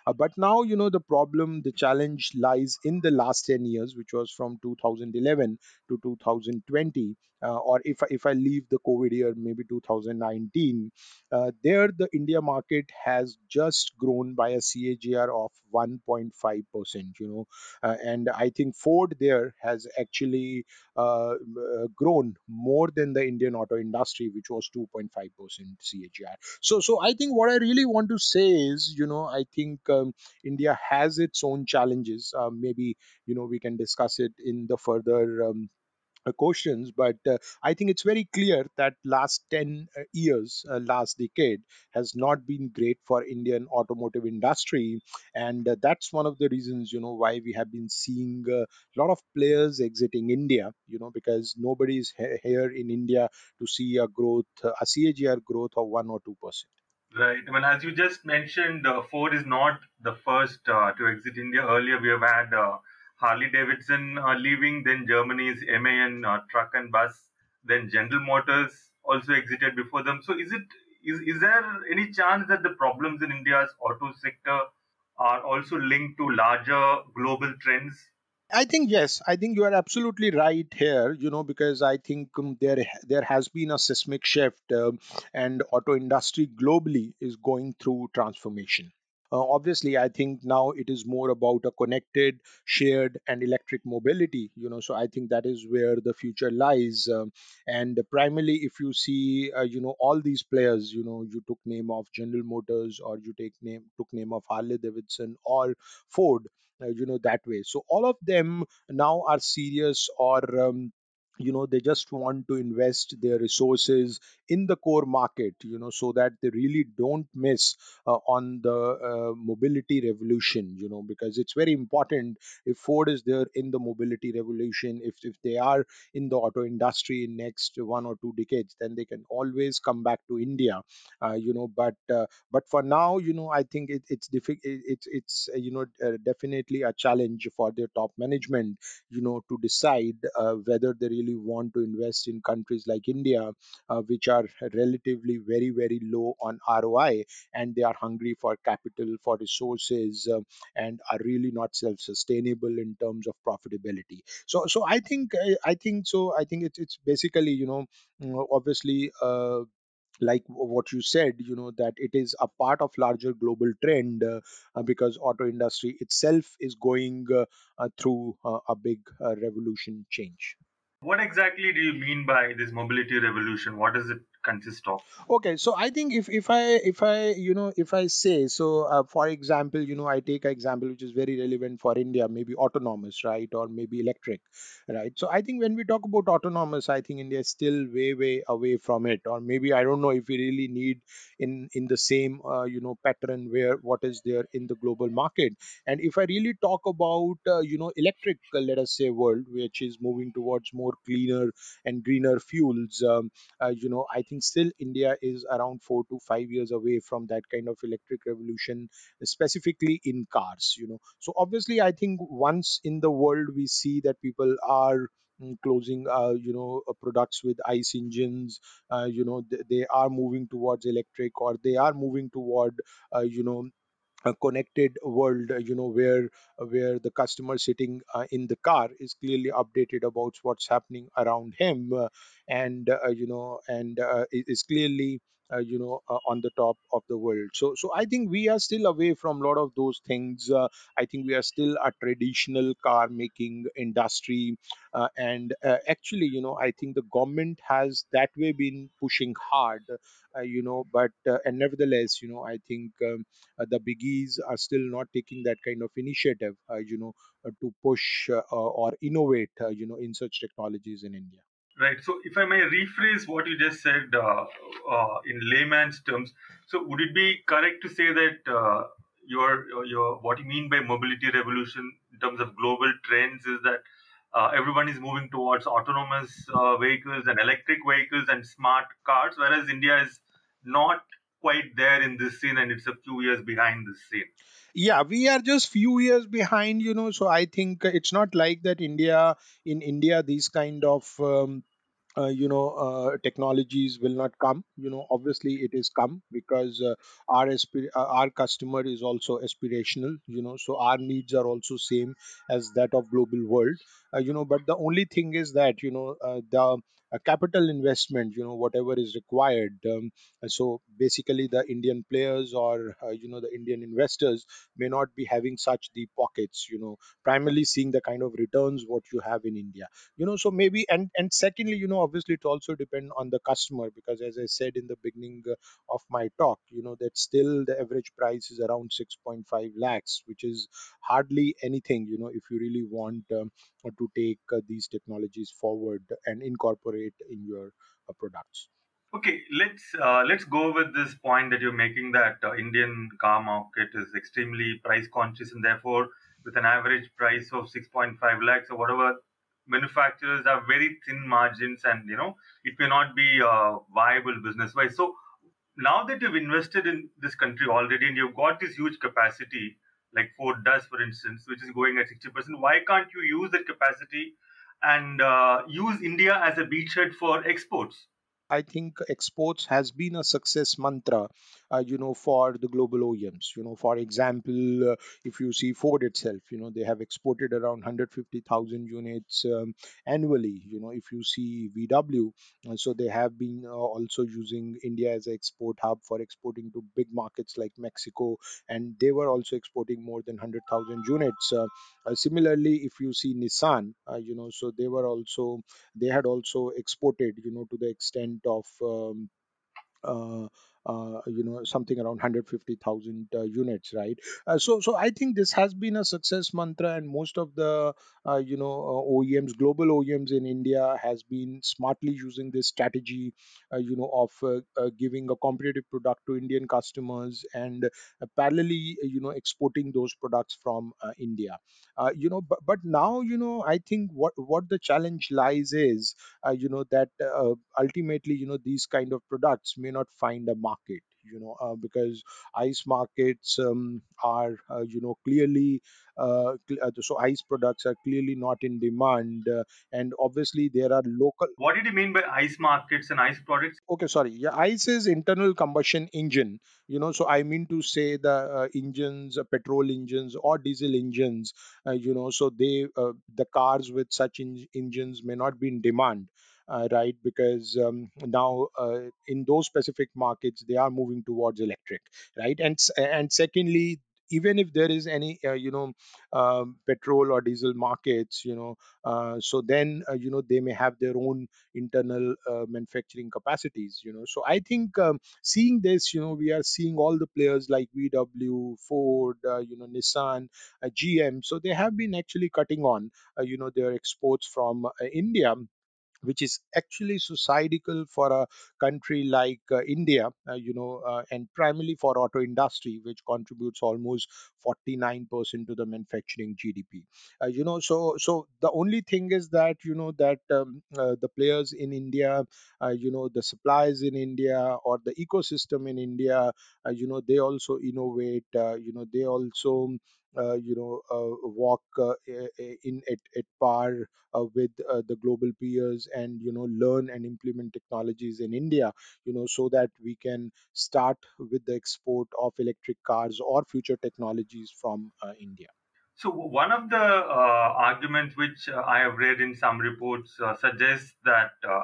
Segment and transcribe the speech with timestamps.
[0.07, 3.95] uh, but now, you know, the problem, the challenge lies in the last 10 years,
[3.97, 7.17] which was from 2011 to 2020.
[7.43, 10.91] Uh, or if if I leave the COVID year, maybe 2019,
[11.31, 17.47] uh, there the India market has just grown by a CAGR of 1.5%, you know,
[17.83, 20.65] uh, and I think Ford there has actually
[20.97, 26.35] uh, uh, grown more than the Indian auto industry, which was 2.5% CAGR.
[26.63, 29.66] So, so I think what I really want to say is, you know, I think
[29.89, 30.13] um,
[30.45, 32.33] India has its own challenges.
[32.39, 32.97] Uh, maybe
[33.27, 35.45] you know we can discuss it in the further.
[35.45, 35.69] Um,
[36.27, 40.81] uh, questions but uh, i think it's very clear that last 10 uh, years uh,
[40.87, 41.61] last decade
[41.93, 45.01] has not been great for indian automotive industry
[45.35, 48.65] and uh, that's one of the reasons you know why we have been seeing a
[49.01, 53.29] lot of players exiting india you know because nobody is he- here in india
[53.61, 56.86] to see a growth uh, a cagr growth of 1 or 2%
[57.19, 57.43] Right.
[57.47, 61.63] Mean, as you just mentioned, uh, Ford is not the first uh, to exit India.
[61.67, 62.79] Earlier, we have had uh,
[63.17, 67.13] Harley Davidson uh, leaving, then Germany's MAN uh, truck and bus,
[67.65, 70.21] then General Motors also exited before them.
[70.23, 70.63] So, is it
[71.05, 74.61] is, is there any chance that the problems in India's auto sector
[75.19, 77.97] are also linked to larger global trends?
[78.53, 79.23] I think yes.
[79.27, 81.13] I think you are absolutely right here.
[81.13, 84.99] You know, because I think um, there there has been a seismic shift, um,
[85.33, 88.91] and auto industry globally is going through transformation.
[89.33, 94.51] Uh, obviously, I think now it is more about a connected, shared, and electric mobility.
[94.57, 97.09] You know, so I think that is where the future lies.
[97.13, 97.33] Um,
[97.67, 101.59] and primarily, if you see, uh, you know, all these players, you know, you took
[101.67, 105.75] name of General Motors, or you take name took name of Harley Davidson or
[106.09, 106.47] Ford.
[106.83, 107.63] Uh, you know that way.
[107.65, 110.93] So all of them now are serious or um,
[111.39, 115.91] you know they just want to invest their resources in the core market you know
[115.91, 117.77] so that they really don't miss
[118.07, 118.79] uh, on the
[119.11, 123.79] uh, mobility revolution you know because it's very important if ford is there in the
[123.79, 128.33] mobility revolution if, if they are in the auto industry in next one or two
[128.37, 130.81] decades then they can always come back to india
[131.23, 134.61] uh, you know but uh, but for now you know i think it, it's difficult
[134.65, 138.77] it's it's uh, you know uh, definitely a challenge for their top management
[139.11, 143.51] you know to decide uh, whether they really want to invest in countries like india
[143.89, 147.23] uh, which are relatively very very low on roi
[147.55, 152.79] and they are hungry for capital for resources um, and are really not self sustainable
[152.79, 154.21] in terms of profitability.
[154.47, 157.87] So so i think i, I think so i think it's, it's basically you know
[158.23, 159.61] mm, obviously uh,
[160.21, 164.23] like what you said you know that it is a part of larger global trend
[164.25, 164.41] uh,
[164.75, 167.45] uh, because auto industry itself is going uh,
[167.79, 170.57] uh, through uh, a big uh, revolution change
[171.01, 173.79] What exactly do you mean by this mobility revolution?
[173.79, 174.19] What does it
[174.51, 175.01] consist of?
[175.37, 176.61] okay so i think if if i
[176.93, 180.45] if i you know if i say so uh, for example you know i take
[180.45, 184.41] an example which is very relevant for india maybe autonomous right or maybe electric
[184.89, 188.09] right so i think when we talk about autonomous i think india is still way
[188.15, 191.01] way away from it or maybe i don't know if we really need
[191.39, 195.09] in in the same uh, you know pattern where what is there in the global
[195.21, 195.53] market
[195.87, 198.39] and if i really talk about uh, you know electric
[198.71, 201.45] let us say world which is moving towards more cleaner
[201.85, 203.31] and greener fuels um,
[203.63, 207.27] uh, you know i think still india is around 4 to 5 years away from
[207.27, 208.89] that kind of electric revolution
[209.25, 210.99] specifically in cars you know.
[211.21, 215.09] So obviously i think once in the world we see that people are
[215.43, 219.87] mm, closing uh, you know uh, products with ice engines uh, you know th- they
[219.87, 222.75] are moving towards electric or they are moving toward
[223.15, 223.65] uh, you know
[224.35, 226.29] connected world uh, you know where
[226.61, 231.09] uh, where the customer sitting uh, in the car is clearly updated about what's happening
[231.17, 232.09] around him uh,
[232.49, 235.21] and uh, you know and uh, is clearly
[235.53, 237.51] uh, you know uh, on the top of the world.
[237.55, 240.51] So so i think we are still away from a lot of those things.
[240.51, 244.57] Uh, i think we are still a traditional car making industry.
[244.93, 249.35] Uh, and uh, actually you know i think the government has that way been pushing
[249.51, 249.85] hard
[250.37, 253.25] uh, you know but uh, and nevertheless you know i think um,
[253.61, 257.13] uh, the biggies are still not taking that kind of initiative uh, you know
[257.47, 258.41] uh, to push uh,
[258.83, 261.41] or innovate uh, you know in such technologies in india
[261.79, 261.99] Right.
[262.03, 264.47] So, if I may rephrase what you just said uh,
[264.91, 266.33] uh, in layman's terms,
[266.67, 268.85] so would it be correct to say that uh,
[269.27, 273.81] your your what you mean by mobility revolution in terms of global trends is that
[274.33, 279.69] uh, everyone is moving towards autonomous uh, vehicles and electric vehicles and smart cars, whereas
[279.69, 280.19] India is
[280.65, 281.03] not
[281.41, 284.31] quite there in this scene and it's a few years behind this scene.
[284.75, 288.63] yeah we are just few years behind you know so i think it's not like
[288.63, 291.63] that india in india these kind of um,
[292.19, 296.83] uh, you know uh, technologies will not come you know obviously it is come because
[296.91, 296.95] uh,
[297.29, 301.77] our aspir- uh, our customer is also aspirational you know so our needs are also
[301.77, 302.15] same
[302.51, 303.79] as that of global world
[304.19, 306.79] you know but the only thing is that you know uh, the
[307.13, 310.11] a capital investment you know whatever is required um,
[310.47, 314.45] so basically the indian players or uh, you know the indian investors
[314.77, 318.85] may not be having such deep pockets you know primarily seeing the kind of returns
[318.89, 320.37] what you have in india you know.
[320.37, 324.21] So maybe and and secondly you know obviously it also depend on the customer because
[324.21, 325.55] as i said in the beginning uh,
[325.89, 330.45] of my talk you know that still the average price is around 6.5 lakhs which
[330.45, 330.69] is
[331.01, 333.51] hardly anything you know if you really want um,
[333.99, 337.73] to take uh, these technologies forward and incorporate in your
[338.09, 338.69] uh, products?
[339.15, 343.43] Okay, let's uh, let's go with this point that you're making that uh, Indian car
[343.43, 346.09] market is extremely price conscious and therefore
[346.45, 349.15] with an average price of 6.5 lakhs or whatever
[349.69, 352.35] manufacturers have very thin margins and you know
[352.65, 355.15] it may not be uh, viable business wise so
[355.77, 359.77] now that you've invested in this country already and you've got this huge capacity
[360.17, 363.67] like ford does for instance which is going at 60% why can't you use that
[363.67, 364.35] capacity
[364.83, 368.07] and uh, use india as a beachhead for exports?
[368.49, 371.29] I think exports has been a success mantra,
[371.73, 373.57] uh, you know, for the global OEMs.
[373.57, 377.53] You know, for example, uh, if you see Ford itself, you know, they have exported
[377.53, 379.75] around 150,000 units um,
[380.07, 380.63] annually.
[380.67, 382.33] You know, if you see VW,
[382.71, 386.71] uh, so they have been uh, also using India as an export hub for exporting
[386.73, 388.37] to big markets like Mexico,
[388.69, 391.53] and they were also exporting more than 100,000 units.
[391.53, 391.67] Uh,
[392.07, 393.93] uh, similarly, if you see Nissan,
[394.23, 395.63] you know, so they were also
[395.95, 399.29] they had also exported you know to the extent of um,
[400.05, 400.49] uh,
[401.27, 404.19] you know something around 150,000 uh, units right?
[404.47, 407.93] Uh, so so i think this has been a success mantra and most of the
[408.29, 413.35] uh, you know uh, OEMs global OEMs in India has been smartly using this strategy
[413.73, 418.27] uh, you know of uh, uh, giving a competitive product to Indian customers and uh,
[418.39, 421.59] parallelly uh, you know exporting those products from uh, India.
[421.99, 425.73] Uh, you know but, but now you know i think what what the challenge lies
[425.73, 426.15] is
[426.47, 430.49] uh, you know that uh, ultimately you know these kind of products may not find
[430.49, 432.23] a market you know uh, because
[432.55, 435.81] ice markets um, are uh, you know clearly
[436.17, 440.93] uh, cl- uh, so ice products are clearly not in demand uh, and obviously there
[440.93, 443.79] are local what did you mean by ice markets and ice products?
[443.89, 448.17] Okay sorry yeah ice is internal combustion engine you know so i mean to say
[448.17, 451.53] the uh, engines uh, petrol engines or diesel engines
[451.87, 455.69] uh, you know so they uh, the cars with such en- engines may not be
[455.69, 456.29] in demand
[456.69, 457.15] right?
[457.23, 462.03] Because um, now uh, in those specific markets they are moving towards electric
[462.39, 462.59] right?
[462.59, 464.01] And and secondly
[464.33, 465.93] even if there is any uh, you know
[466.33, 470.73] um, petrol or diesel markets you know uh, so then uh, you know they may
[470.73, 474.25] have their own internal uh, manufacturing capacities you know?
[474.27, 477.89] So i think um, seeing this you know we are seeing all the players like
[477.97, 480.49] vw ford uh, you know nissan
[480.83, 484.87] uh, gm so they have been actually cutting on uh, you know their exports from
[484.87, 485.55] uh, india
[486.23, 488.47] which is actually suicidal for a
[488.81, 493.81] country like uh, India, uh, you know, uh, and primarily for auto industry, which contributes
[493.83, 494.29] almost
[494.63, 497.03] 49% to the manufacturing GDP.
[497.43, 501.17] Uh, you know, so so the only thing is that you know that um, uh,
[501.21, 502.45] the players in India,
[502.83, 506.53] uh, you know, the suppliers in India or the ecosystem in India,
[506.93, 508.45] you know, they also innovate.
[508.55, 509.89] You know, they also
[510.37, 512.15] you know uh, walk uh,
[512.85, 517.25] in at, at par uh, with uh, the global peers and you know learn and
[517.25, 518.93] implement technologies in india
[519.25, 523.97] you know so that we can start with the export of electric cars or future
[523.97, 525.69] technologies from uh, india.
[526.15, 530.57] So one of the uh, arguments which uh, I have read in some reports uh,
[530.57, 531.83] suggests that uh,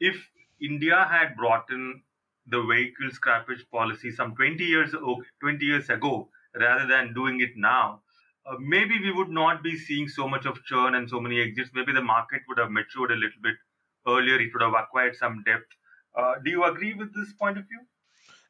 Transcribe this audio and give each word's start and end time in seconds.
if 0.00 0.16
India 0.60 1.04
had 1.08 1.36
brought 1.36 1.70
in 1.70 2.02
the 2.46 2.60
vehicle 2.62 3.10
scrappage 3.10 3.68
policy 3.70 4.10
some 4.10 4.34
20 4.34 4.64
years 4.64 4.94
ago, 4.94 5.22
20 5.40 5.64
years 5.64 5.88
ago 5.90 6.28
rather 6.54 6.86
than 6.86 7.14
doing 7.14 7.40
it 7.40 7.56
now, 7.56 8.02
uh, 8.46 8.56
maybe 8.58 8.98
we 9.00 9.12
would 9.12 9.28
not 9.28 9.62
be 9.62 9.76
seeing 9.76 10.08
so 10.08 10.28
much 10.28 10.46
of 10.46 10.62
churn 10.64 10.94
and 10.94 11.08
so 11.08 11.20
many 11.20 11.40
exits. 11.40 11.70
Maybe 11.74 11.92
the 11.92 12.02
market 12.02 12.42
would 12.48 12.58
have 12.58 12.70
matured 12.70 13.10
a 13.10 13.16
little 13.16 13.40
bit 13.42 13.56
earlier. 14.06 14.40
It 14.40 14.52
would 14.52 14.62
have 14.62 14.74
acquired 14.74 15.16
some 15.16 15.42
depth. 15.44 15.72
Uh, 16.14 16.34
do 16.44 16.50
you 16.50 16.64
agree 16.64 16.94
with 16.94 17.14
this 17.14 17.32
point 17.34 17.58
of 17.58 17.64
view? 17.68 17.80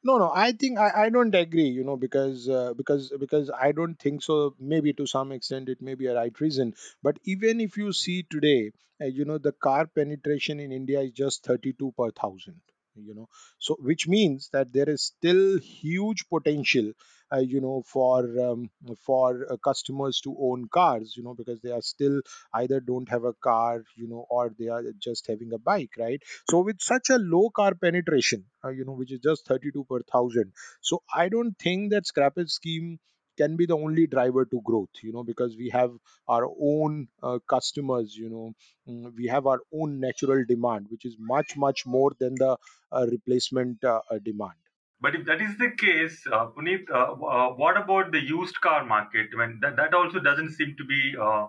no 0.08 0.18
no 0.18 0.30
i 0.34 0.52
think 0.52 0.78
i, 0.78 0.90
I 1.04 1.08
don't 1.11 1.34
agree 1.34 1.68
you 1.78 1.84
know 1.84 1.96
because 1.96 2.48
uh, 2.48 2.74
because 2.74 3.12
because 3.18 3.50
i 3.50 3.72
don't 3.72 3.98
think 3.98 4.22
so 4.22 4.54
maybe 4.58 4.92
to 4.94 5.06
some 5.06 5.32
extent 5.32 5.68
it 5.68 5.80
may 5.82 5.94
be 5.94 6.06
a 6.06 6.14
right 6.14 6.40
reason 6.40 6.74
but 7.02 7.18
even 7.24 7.61
if 7.61 7.76
you 7.76 7.92
see 7.92 8.22
today 8.22 8.72
uh, 9.00 9.06
you 9.06 9.24
know 9.24 9.38
the 9.38 9.52
car 9.52 9.87
penetration 9.87 10.61
in 10.61 10.72
india 10.72 11.00
is 11.00 11.12
just 11.12 11.44
32 11.44 11.92
per 11.98 12.11
thousand 12.11 12.61
you 12.94 13.14
know 13.14 13.28
so 13.58 13.76
which 13.80 14.08
means 14.08 14.48
that 14.52 14.72
there 14.72 14.88
is 14.88 15.02
still 15.02 15.58
huge 15.58 16.28
potential 16.28 16.92
uh, 17.33 17.38
you 17.38 17.61
know 17.61 17.83
for 17.87 18.19
um, 18.41 18.71
for 19.05 19.47
uh, 19.51 19.57
customers 19.59 20.21
to 20.21 20.37
own 20.41 20.67
cars 20.73 21.14
you 21.17 21.23
know 21.23 21.35
because 21.35 21.61
they 21.61 21.71
are 21.71 21.83
still 21.83 22.21
either 22.55 22.81
don't 22.81 23.09
have 23.09 23.25
a 23.25 23.33
car 23.35 23.83
you 23.97 24.09
know 24.09 24.27
or 24.31 24.51
they 24.59 24.69
are 24.69 24.83
just 24.99 25.27
having 25.27 25.53
a 25.53 25.59
bike 25.59 25.91
right 25.99 26.23
so 26.49 26.61
with 26.61 26.81
such 26.81 27.11
a 27.11 27.17
low 27.19 27.51
car 27.51 27.75
penetration, 27.75 28.45
uh, 28.64 28.69
you 28.71 28.85
know, 28.85 28.93
which 28.93 29.12
is 29.12 29.21
just 29.21 29.47
32 29.47 29.85
per 29.85 30.01
thousand, 30.12 30.53
so 30.81 31.03
I 31.14 31.29
don't 31.29 31.55
think 31.59 31.91
that 31.93 32.05
scrappage 32.05 32.51
scheme 32.51 32.99
can 33.37 33.57
be 33.57 33.67
the 33.67 33.77
only 33.77 34.07
driver 34.07 34.45
to 34.47 34.61
growth, 34.64 34.91
you 35.03 35.12
know, 35.12 35.23
because 35.23 35.57
we 35.57 35.69
have 35.71 35.93
our 36.27 36.47
own 36.61 37.09
uh, 37.23 37.38
customers, 37.49 38.17
you 38.17 38.29
know, 38.29 38.53
mm, 38.88 39.14
we 39.17 39.27
have 39.27 39.47
our 39.47 39.61
own 39.73 40.01
natural 40.01 40.45
demand, 40.47 40.87
which 40.91 41.05
is 41.05 41.17
much, 41.19 41.57
much 41.57 41.87
more 41.87 42.11
than 42.19 42.35
the 42.35 42.57
uh, 42.93 43.07
replacement 43.11 43.83
uh, 43.85 44.01
demand. 44.25 44.59
But 45.00 45.14
if 45.14 45.26
that 45.26 45.40
is 45.40 45.56
the 45.58 45.70
case, 45.70 46.26
uh, 46.32 46.46
Puneet, 46.46 46.90
uh, 46.90 47.12
uh, 47.12 47.54
what 47.54 47.76
about 47.76 48.12
the 48.12 48.20
used 48.20 48.61
car 48.61 48.84
market? 48.84 49.28
When 49.34 49.58
that, 49.62 49.76
that 49.76 49.94
also 49.94 50.20
doesn't 50.20 50.52
seem 50.52 50.74
to 50.78 50.84
be 50.84 51.14
uh, 51.20 51.46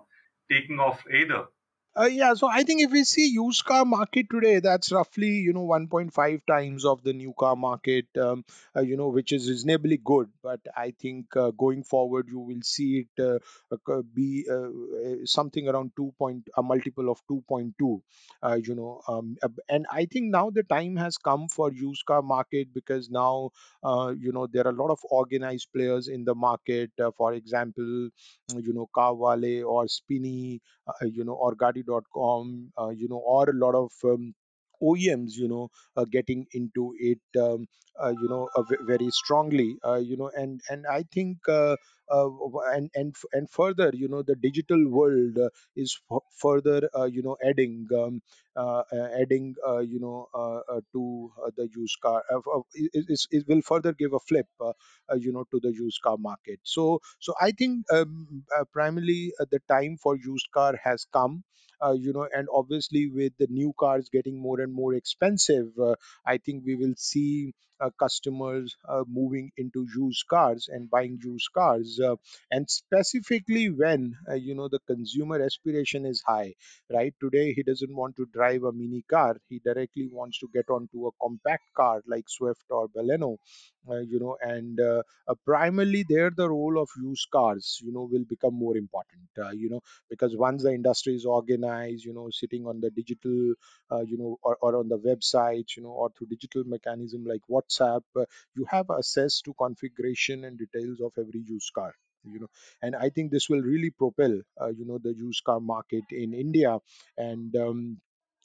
taking 0.50 0.78
off 0.78 1.02
either. 1.12 1.46
Uh, 1.98 2.04
yeah, 2.04 2.34
so 2.34 2.46
I 2.48 2.62
think 2.62 2.82
if 2.82 2.92
we 2.92 3.02
see 3.02 3.28
used 3.30 3.64
car 3.64 3.84
market 3.84 4.26
today, 4.30 4.60
that's 4.60 4.92
roughly 4.92 5.26
you 5.46 5.52
know 5.52 5.64
1.5 5.64 6.46
times 6.46 6.84
of 6.84 7.02
the 7.02 7.12
new 7.12 7.34
car 7.36 7.56
market, 7.56 8.06
um, 8.16 8.44
uh, 8.76 8.80
you 8.80 8.96
know, 8.96 9.08
which 9.08 9.32
is 9.32 9.50
reasonably 9.50 9.96
good. 9.96 10.28
But 10.40 10.60
I 10.76 10.92
think 10.92 11.36
uh, 11.36 11.50
going 11.50 11.82
forward, 11.82 12.28
you 12.30 12.38
will 12.38 12.62
see 12.62 13.06
it 13.16 13.22
uh, 13.24 13.38
uh, 13.92 14.02
be 14.14 14.46
uh, 14.48 14.68
something 15.24 15.66
around 15.68 15.90
two 15.96 16.14
point 16.16 16.48
a 16.56 16.62
multiple 16.62 17.10
of 17.10 17.20
2.2. 17.26 18.00
Uh, 18.40 18.54
you 18.62 18.76
know, 18.76 19.00
um, 19.08 19.36
and 19.68 19.84
I 19.90 20.04
think 20.06 20.30
now 20.30 20.50
the 20.50 20.62
time 20.62 20.94
has 20.94 21.18
come 21.18 21.48
for 21.48 21.72
used 21.72 22.06
car 22.06 22.22
market 22.22 22.72
because 22.72 23.10
now 23.10 23.50
you 23.84 24.30
know 24.32 24.46
there 24.46 24.64
are 24.64 24.70
a 24.70 24.82
lot 24.82 24.90
of 24.90 25.00
organized 25.10 25.72
players 25.74 26.06
in 26.06 26.24
the 26.24 26.36
market. 26.36 26.92
For 27.16 27.32
example, 27.34 28.10
you 28.54 28.72
know, 28.72 28.88
CarWale 28.96 29.64
or 29.66 29.88
Spinny 29.88 30.60
you 31.02 31.24
know, 31.24 31.32
or 31.34 31.54
Gaadi.com, 31.90 32.72
uh, 32.78 32.88
you 32.90 33.08
know, 33.08 33.18
or 33.18 33.50
a 33.50 33.54
lot 33.54 33.74
of 33.74 33.92
um, 34.04 34.34
OEMs, 34.82 35.32
you 35.36 35.48
know, 35.48 35.68
uh, 35.96 36.04
getting 36.10 36.46
into 36.52 36.94
it, 36.98 37.20
um, 37.40 37.66
uh, 38.02 38.12
you 38.20 38.28
know, 38.28 38.48
uh, 38.56 38.62
ve- 38.62 38.84
very 38.86 39.10
strongly, 39.10 39.76
uh, 39.86 39.96
you 39.96 40.16
know, 40.16 40.30
and 40.36 40.60
and 40.70 40.86
I 40.86 41.04
think, 41.12 41.38
uh, 41.48 41.76
and 42.10 42.90
and 42.94 43.14
and 43.32 43.48
further, 43.50 43.90
you 43.94 44.08
know, 44.08 44.22
the 44.22 44.34
digital 44.36 44.88
world 44.88 45.38
uh, 45.38 45.48
is 45.76 45.98
f- 46.10 46.22
further, 46.36 46.88
uh, 46.96 47.04
you 47.04 47.22
know, 47.22 47.36
adding, 47.44 47.86
um, 47.96 48.20
uh, 48.56 48.82
uh, 48.92 49.08
adding, 49.20 49.54
uh, 49.66 49.78
you 49.78 50.00
know, 50.00 50.28
uh, 50.34 50.60
uh, 50.76 50.80
to 50.92 51.32
uh, 51.44 51.50
the 51.56 51.68
used 51.76 52.00
car. 52.00 52.22
Uh, 52.32 52.38
uh, 52.38 52.60
it, 52.74 53.04
it, 53.08 53.20
it 53.30 53.44
will 53.48 53.62
further 53.62 53.92
give 53.92 54.12
a 54.12 54.20
flip, 54.20 54.46
uh, 54.60 54.72
uh, 55.10 55.16
you 55.16 55.32
know, 55.32 55.44
to 55.50 55.60
the 55.60 55.72
used 55.72 56.00
car 56.02 56.16
market. 56.18 56.58
So, 56.62 57.00
so 57.18 57.34
I 57.40 57.52
think 57.52 57.84
um, 57.92 58.44
uh, 58.58 58.64
primarily 58.72 59.32
uh, 59.40 59.46
the 59.50 59.60
time 59.68 59.96
for 60.02 60.16
used 60.16 60.48
car 60.52 60.74
has 60.82 61.06
come. 61.12 61.44
Uh, 61.82 61.92
you 61.92 62.12
know, 62.12 62.28
and 62.34 62.46
obviously 62.52 63.08
with 63.08 63.32
the 63.38 63.46
new 63.48 63.72
cars 63.78 64.10
getting 64.12 64.38
more 64.38 64.60
and 64.60 64.72
more 64.72 64.92
expensive, 64.94 65.68
uh, 65.82 65.94
I 66.26 66.36
think 66.36 66.64
we 66.66 66.74
will 66.76 66.92
see 66.96 67.54
uh, 67.80 67.88
customers 67.98 68.76
uh, 68.86 69.04
moving 69.08 69.50
into 69.56 69.86
used 69.96 70.26
cars 70.28 70.68
and 70.70 70.90
buying 70.90 71.18
used 71.24 71.48
cars, 71.54 71.98
uh, 72.00 72.16
and 72.50 72.68
specifically 72.70 73.68
when 73.70 74.14
uh, 74.28 74.34
you 74.34 74.54
know 74.54 74.68
the 74.68 74.80
consumer 74.86 75.40
aspiration 75.42 76.06
is 76.06 76.22
high. 76.26 76.54
Right 76.90 77.14
today, 77.20 77.52
he 77.52 77.62
doesn't 77.62 77.94
want 77.94 78.16
to 78.16 78.26
drive 78.32 78.64
a 78.64 78.72
mini 78.72 79.02
car; 79.08 79.36
he 79.48 79.58
directly 79.64 80.08
wants 80.12 80.38
to 80.40 80.48
get 80.52 80.68
onto 80.70 81.06
a 81.06 81.10
compact 81.22 81.64
car 81.76 82.02
like 82.06 82.28
Swift 82.28 82.64
or 82.70 82.88
Baleno. 82.88 83.36
Uh, 83.88 83.98
you 84.00 84.18
know, 84.20 84.36
and 84.40 84.78
uh, 84.80 85.02
uh, 85.26 85.34
primarily 85.44 86.04
there 86.08 86.30
the 86.30 86.48
role 86.48 86.78
of 86.80 86.88
used 87.02 87.26
cars 87.32 87.78
you 87.82 87.90
know 87.92 88.08
will 88.10 88.24
become 88.28 88.54
more 88.54 88.76
important 88.76 89.22
uh, 89.42 89.50
you 89.50 89.68
know 89.70 89.80
because 90.10 90.36
once 90.36 90.62
the 90.62 90.70
industry 90.72 91.14
is 91.14 91.24
organized 91.24 92.04
you 92.04 92.12
know 92.12 92.28
sitting 92.30 92.66
on 92.66 92.80
the 92.80 92.90
digital 92.90 93.54
uh, 93.90 94.00
you 94.02 94.18
know 94.18 94.38
or, 94.42 94.56
or 94.60 94.76
on 94.76 94.88
the 94.88 94.98
website 94.98 95.76
you 95.76 95.82
know 95.82 95.90
or 96.02 96.10
through 96.10 96.26
digital 96.28 96.62
mechanism 96.64 97.24
like 97.24 97.40
whatsapp 97.50 98.02
uh, 98.16 98.24
you 98.54 98.66
have 98.70 98.86
access 98.90 99.40
to 99.40 99.54
configuration 99.54 100.44
and 100.44 100.58
details 100.58 101.00
of 101.00 101.12
every 101.18 101.40
used 101.46 101.72
car 101.72 101.89
you 102.24 102.40
know 102.40 102.50
and 102.82 102.96
i 102.96 103.08
think 103.08 103.30
this 103.30 103.48
will 103.48 103.62
really 103.62 103.90
propel 103.90 104.40
uh, 104.60 104.68
you 104.68 104.84
know 104.84 104.98
the 104.98 105.12
used 105.14 105.44
car 105.44 105.60
market 105.60 106.04
in 106.10 106.34
india. 106.34 106.78
And 107.16 107.54
um, 107.56 108.00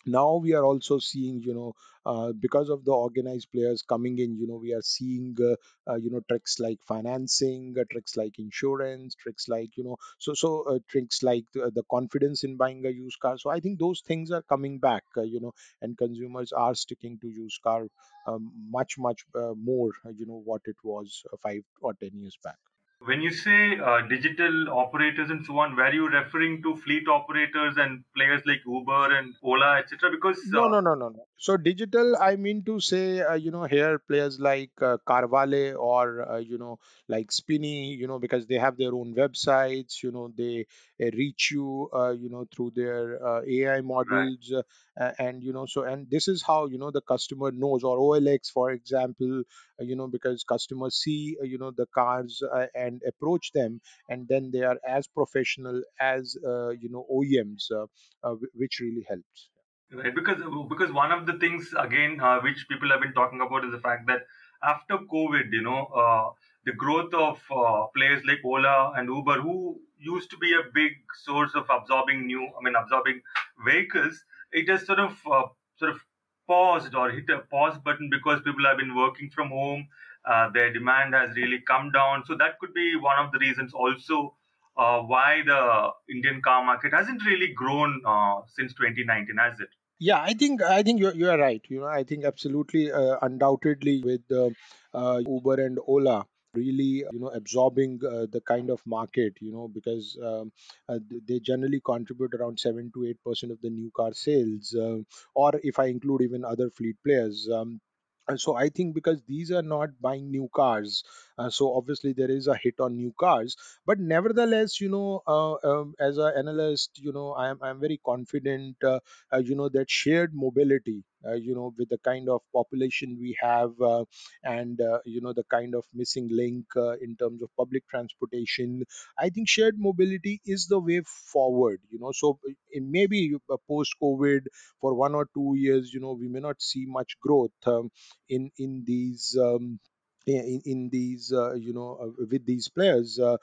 now 0.06 0.36
we 0.36 0.54
are 0.54 0.64
also 0.64 1.00
seeing 1.00 1.42
you 1.42 1.54
know 1.54 1.74
uh, 2.06 2.32
because 2.32 2.70
of 2.70 2.86
the 2.86 2.92
organized 2.92 3.48
players 3.52 3.82
coming 3.82 4.20
in 4.20 4.36
you 4.38 4.48
know 4.48 4.60
we 4.62 4.74
are 4.74 4.82
seeing 4.82 5.36
uh, 5.42 5.56
uh, 5.92 5.96
you 5.96 6.12
know 6.12 6.22
tricks 6.30 6.60
like 6.60 6.78
financing 6.88 7.74
uh, 7.80 7.84
tricks 7.92 8.16
like 8.16 8.38
insurance 8.38 9.16
tricks 9.16 9.48
like 9.48 9.76
you 9.78 9.84
know 9.84 9.98
so 10.20 10.34
so 10.34 10.64
uh, 10.70 10.80
tricks 10.88 11.24
like 11.24 11.46
the, 11.54 11.72
the 11.74 11.84
confidence 11.90 12.44
in 12.44 12.56
buying 12.58 12.86
a 12.86 12.90
used 12.90 13.20
car. 13.20 13.38
So 13.38 13.50
i 13.50 13.60
think 13.60 13.80
those 13.80 14.02
things 14.06 14.32
are 14.32 14.44
coming 14.44 14.78
back 14.80 15.04
uh, 15.18 15.24
you 15.24 15.40
know 15.40 15.54
and 15.82 15.98
consumers 15.98 16.52
are 16.52 16.76
sticking 16.76 17.18
to 17.22 17.28
used 17.28 17.62
car 17.64 17.88
um, 18.28 18.52
much 18.70 18.98
much 19.00 19.26
uh, 19.36 19.54
more 19.56 19.92
uh, 20.06 20.10
you 20.10 20.26
know 20.28 20.42
what 20.46 20.62
it 20.66 20.78
was 20.84 21.24
uh, 21.34 21.38
5 21.42 21.64
or 21.82 21.94
10 21.96 22.12
years 22.14 22.38
back 22.44 22.58
When 23.06 23.22
you 23.22 23.32
say 23.32 23.78
uh, 23.78 24.02
digital 24.10 24.70
operators 24.70 25.30
and 25.30 25.46
so 25.46 25.60
on, 25.60 25.76
were 25.76 25.94
you 25.94 26.10
referring 26.10 26.64
to 26.64 26.76
fleet 26.76 27.08
operators 27.08 27.78
and 27.78 28.04
players 28.16 28.42
like 28.46 28.62
Uber 28.66 29.16
and 29.16 29.36
Ola, 29.44 29.78
etc.? 29.78 30.10
Because 30.10 30.40
No, 30.48 30.66
uh, 30.66 30.70
no, 30.70 30.80
no, 30.80 30.96
no, 30.96 31.10
no. 31.10 31.28
So 31.38 31.58
digital, 31.58 32.16
I 32.20 32.36
mean 32.36 32.64
to 32.64 32.80
say, 32.80 33.22
uh, 33.22 33.36
you 33.36 33.52
know, 33.52 33.66
here 33.66 34.00
players 34.00 34.40
like 34.40 34.72
uh, 34.82 34.98
CarWale 35.08 35.78
or 35.78 36.32
uh, 36.32 36.38
you 36.38 36.58
know, 36.58 36.80
like 37.08 37.32
Spinny, 37.32 37.94
you 37.94 38.08
know, 38.08 38.18
because 38.18 38.48
they 38.48 38.56
have 38.56 38.78
their 38.78 38.94
own 38.94 39.14
websites, 39.14 40.02
you 40.02 40.12
know, 40.12 40.32
they 40.36 40.66
reach 41.00 41.50
you, 41.52 41.90
uh, 41.94 42.12
you 42.12 42.30
know, 42.30 42.46
through 42.56 42.72
their 42.76 43.24
uh, 43.26 43.42
AI 43.48 43.82
right, 44.08 44.32
models, 44.32 44.52
uh, 45.00 45.12
and 45.20 45.44
you 45.44 45.54
know, 45.54 45.66
so 45.66 45.84
and 45.84 46.10
this 46.10 46.28
is 46.28 46.42
how 46.44 46.66
you 46.68 46.78
know 46.78 46.92
the 46.92 47.02
customer 47.02 47.52
knows, 47.52 47.84
or 47.84 47.98
OLX, 47.98 48.50
for 48.52 48.72
example, 48.72 49.44
uh, 49.80 49.84
you 49.84 49.96
know, 49.96 50.08
because 50.08 50.44
customers 50.44 50.96
see, 50.96 51.36
uh, 51.42 51.46
you 51.46 51.58
know, 51.58 51.72
the 51.72 51.88
cars 51.94 52.42
uh, 52.54 52.68
and 52.74 53.02
approach 53.08 53.52
them, 53.54 53.82
and 54.10 54.28
then 54.28 54.52
they 54.52 54.62
are 54.64 54.78
as 54.88 55.08
professional 55.08 55.82
as 56.00 56.36
uh, 56.46 56.70
you 56.70 56.90
know 56.90 57.06
OEMs, 57.12 57.72
uh, 57.72 57.86
uh, 58.24 58.36
which 58.54 58.80
really 58.82 59.06
helps. 59.10 59.50
right. 59.92 60.14
Because 60.16 60.42
because 60.70 60.92
one 60.92 61.12
of 61.12 61.26
the 61.26 61.34
things 61.34 61.74
again 61.78 62.20
uh, 62.22 62.40
which 62.42 62.66
people 62.70 62.90
have 62.90 63.02
been 63.02 63.14
talking 63.14 63.42
about 63.42 63.66
is 63.66 63.72
the 63.72 63.80
fact 63.80 64.08
that 64.08 64.22
after 64.66 64.98
COVID, 64.98 65.52
you 65.52 65.62
know, 65.62 65.86
uh, 65.86 66.32
the 66.66 66.74
growth 66.74 67.14
of 67.14 67.40
uh, 67.52 67.88
players 67.96 68.24
like 68.26 68.40
Ola 68.44 68.94
and 68.98 69.08
Uber, 69.08 69.42
who 69.42 69.80
used 70.00 70.30
to 70.32 70.38
be 70.38 70.54
a 70.54 70.64
big 70.74 70.94
source 71.24 71.52
of 71.56 71.66
absorbing 71.70 72.26
new, 72.26 72.44
I 72.44 72.64
mean, 72.64 72.76
absorbing 72.76 73.22
vehicles, 73.66 74.24
it 74.52 74.70
has 74.70 74.86
sort 74.86 75.00
of 75.00 75.18
uh, 75.32 75.44
sort 75.78 75.92
of 75.92 76.00
paused 76.48 76.96
or 76.96 77.12
hit 77.12 77.30
a 77.30 77.40
pause 77.40 77.78
button 77.84 78.10
because 78.10 78.42
people 78.42 78.66
have 78.66 78.78
been 78.78 78.96
working 78.96 79.30
from 79.30 79.50
home. 79.50 79.88
Uh, 80.26 80.50
their 80.54 80.74
demand 80.74 81.14
has 81.14 81.36
really 81.36 81.60
come 81.68 81.92
down. 81.92 82.24
So 82.26 82.36
that 82.36 82.60
could 82.60 82.74
be 82.74 82.96
one 82.96 83.24
of 83.24 83.32
the 83.32 83.40
reasons 83.40 83.74
also 83.74 84.36
uh, 84.78 85.00
why 85.02 85.42
the 85.46 85.90
Indian 86.10 86.42
car 86.42 86.64
market 86.66 86.94
hasn't 86.94 87.24
really 87.26 87.54
grown 87.54 88.02
uh, 88.06 88.42
since 88.56 88.74
2019, 88.74 89.38
has 89.38 89.60
it? 89.60 89.70
Yeah, 90.00 90.22
I 90.22 90.34
think 90.34 90.62
I 90.62 90.84
think 90.84 91.00
you're 91.00 91.14
you 91.16 91.30
are 91.30 91.38
right. 91.38 91.62
You 91.70 91.80
know, 91.82 91.88
I 91.88 92.04
think 92.04 92.26
absolutely, 92.26 92.92
uh, 92.92 93.18
undoubtedly, 93.22 94.02
with 94.04 94.22
uh, 94.32 94.50
uh, 94.94 95.20
Uber 95.26 95.62
and 95.66 95.80
Ola 95.88 96.26
really, 96.54 97.04
you 97.12 97.20
know, 97.20 97.28
absorbing 97.28 98.00
uh, 98.10 98.26
the 98.32 98.40
kind 98.48 98.70
of 98.70 98.82
market, 98.86 99.34
you 99.42 99.52
know, 99.52 99.68
because 99.68 100.18
um, 100.24 100.54
uh, 100.88 101.00
they 101.28 101.38
generally 101.40 101.82
contribute 101.86 102.34
around 102.34 102.58
seven 102.60 102.90
to 102.94 103.06
eight 103.06 103.22
percent 103.26 103.52
of 103.52 103.60
the 103.62 103.70
new 103.70 103.92
car 103.96 104.14
sales, 104.14 104.74
uh, 104.74 104.98
or 105.34 105.52
if 105.64 105.80
I 105.80 105.86
include 105.88 106.22
even 106.22 106.46
other 106.46 106.70
fleet 106.70 106.96
players. 107.06 107.50
Um, 107.52 107.82
and 108.28 108.40
so 108.40 108.56
I 108.56 108.70
think 108.70 108.94
because 108.96 109.22
these 109.28 109.52
are 109.52 109.62
not 109.62 109.90
buying 110.02 110.30
new 110.32 110.50
cars, 110.54 111.04
uh, 111.38 111.50
so 111.50 111.74
obviously 111.76 112.14
there 112.14 112.30
is 112.32 112.48
a 112.48 112.56
hit 112.56 112.80
on 112.80 112.96
new 112.96 113.14
cars. 113.20 113.56
But 113.86 114.00
nevertheless, 114.00 114.80
you 114.82 114.90
know, 114.90 115.22
uh, 115.28 115.56
um, 115.64 115.94
as 116.00 116.18
an 116.18 116.34
analyst, 116.36 117.00
you 117.00 117.12
know, 117.14 117.34
I 117.34 117.50
am 117.50 117.60
I 117.62 117.70
am 117.70 117.80
very 117.80 118.00
confident. 118.06 118.78
Uh, 118.84 119.00
uh, 119.34 119.38
you 119.38 119.56
know 119.56 119.70
that 119.70 119.90
shared 119.90 120.34
mobility 120.34 121.04
uh, 121.15 121.15
you 121.34 121.56
know 121.56 121.74
with 121.78 121.90
the 121.90 121.98
kind 122.00 122.30
of 122.30 122.42
population 122.54 123.18
we 123.20 123.36
have 123.42 123.72
uh, 123.82 124.04
and 124.44 124.80
uh, 124.82 125.00
you 125.06 125.22
know 125.22 125.34
the 125.34 125.44
kind 125.46 125.74
of 125.76 125.86
missing 125.94 126.28
link 126.32 126.66
uh, 126.78 126.94
in 127.08 127.16
terms 127.16 127.42
of 127.42 127.50
public 127.58 127.88
transportation 127.90 128.84
i 129.20 129.30
think 129.30 129.48
shared 129.50 129.76
mobility 129.80 130.42
is 130.46 130.68
the 130.68 130.80
way 130.80 131.02
forward 131.06 131.80
you 131.90 132.00
know. 132.00 132.12
So 132.14 132.40
in 132.72 132.92
maybe 132.92 133.34
post 133.68 133.96
covid 134.02 134.42
for 134.82 134.94
one 134.94 135.16
or 135.16 135.28
two 135.34 135.54
years 135.58 135.94
you 135.94 136.00
know 136.00 136.14
we 136.14 136.28
may 136.28 136.40
not 136.40 136.62
see 136.62 136.86
much 136.88 137.18
growth 137.20 137.52
um, 137.66 137.90
in 138.30 138.52
in 138.58 138.84
these 138.86 139.38
um, 139.40 139.80
in, 140.28 140.62
in 140.66 140.90
these 140.90 141.32
uh, 141.32 141.54
you 141.54 141.74
know 141.74 141.98
uh, 142.02 142.26
with 142.30 142.46
these 142.46 142.68
players 142.70 143.20
uh, 143.20 143.38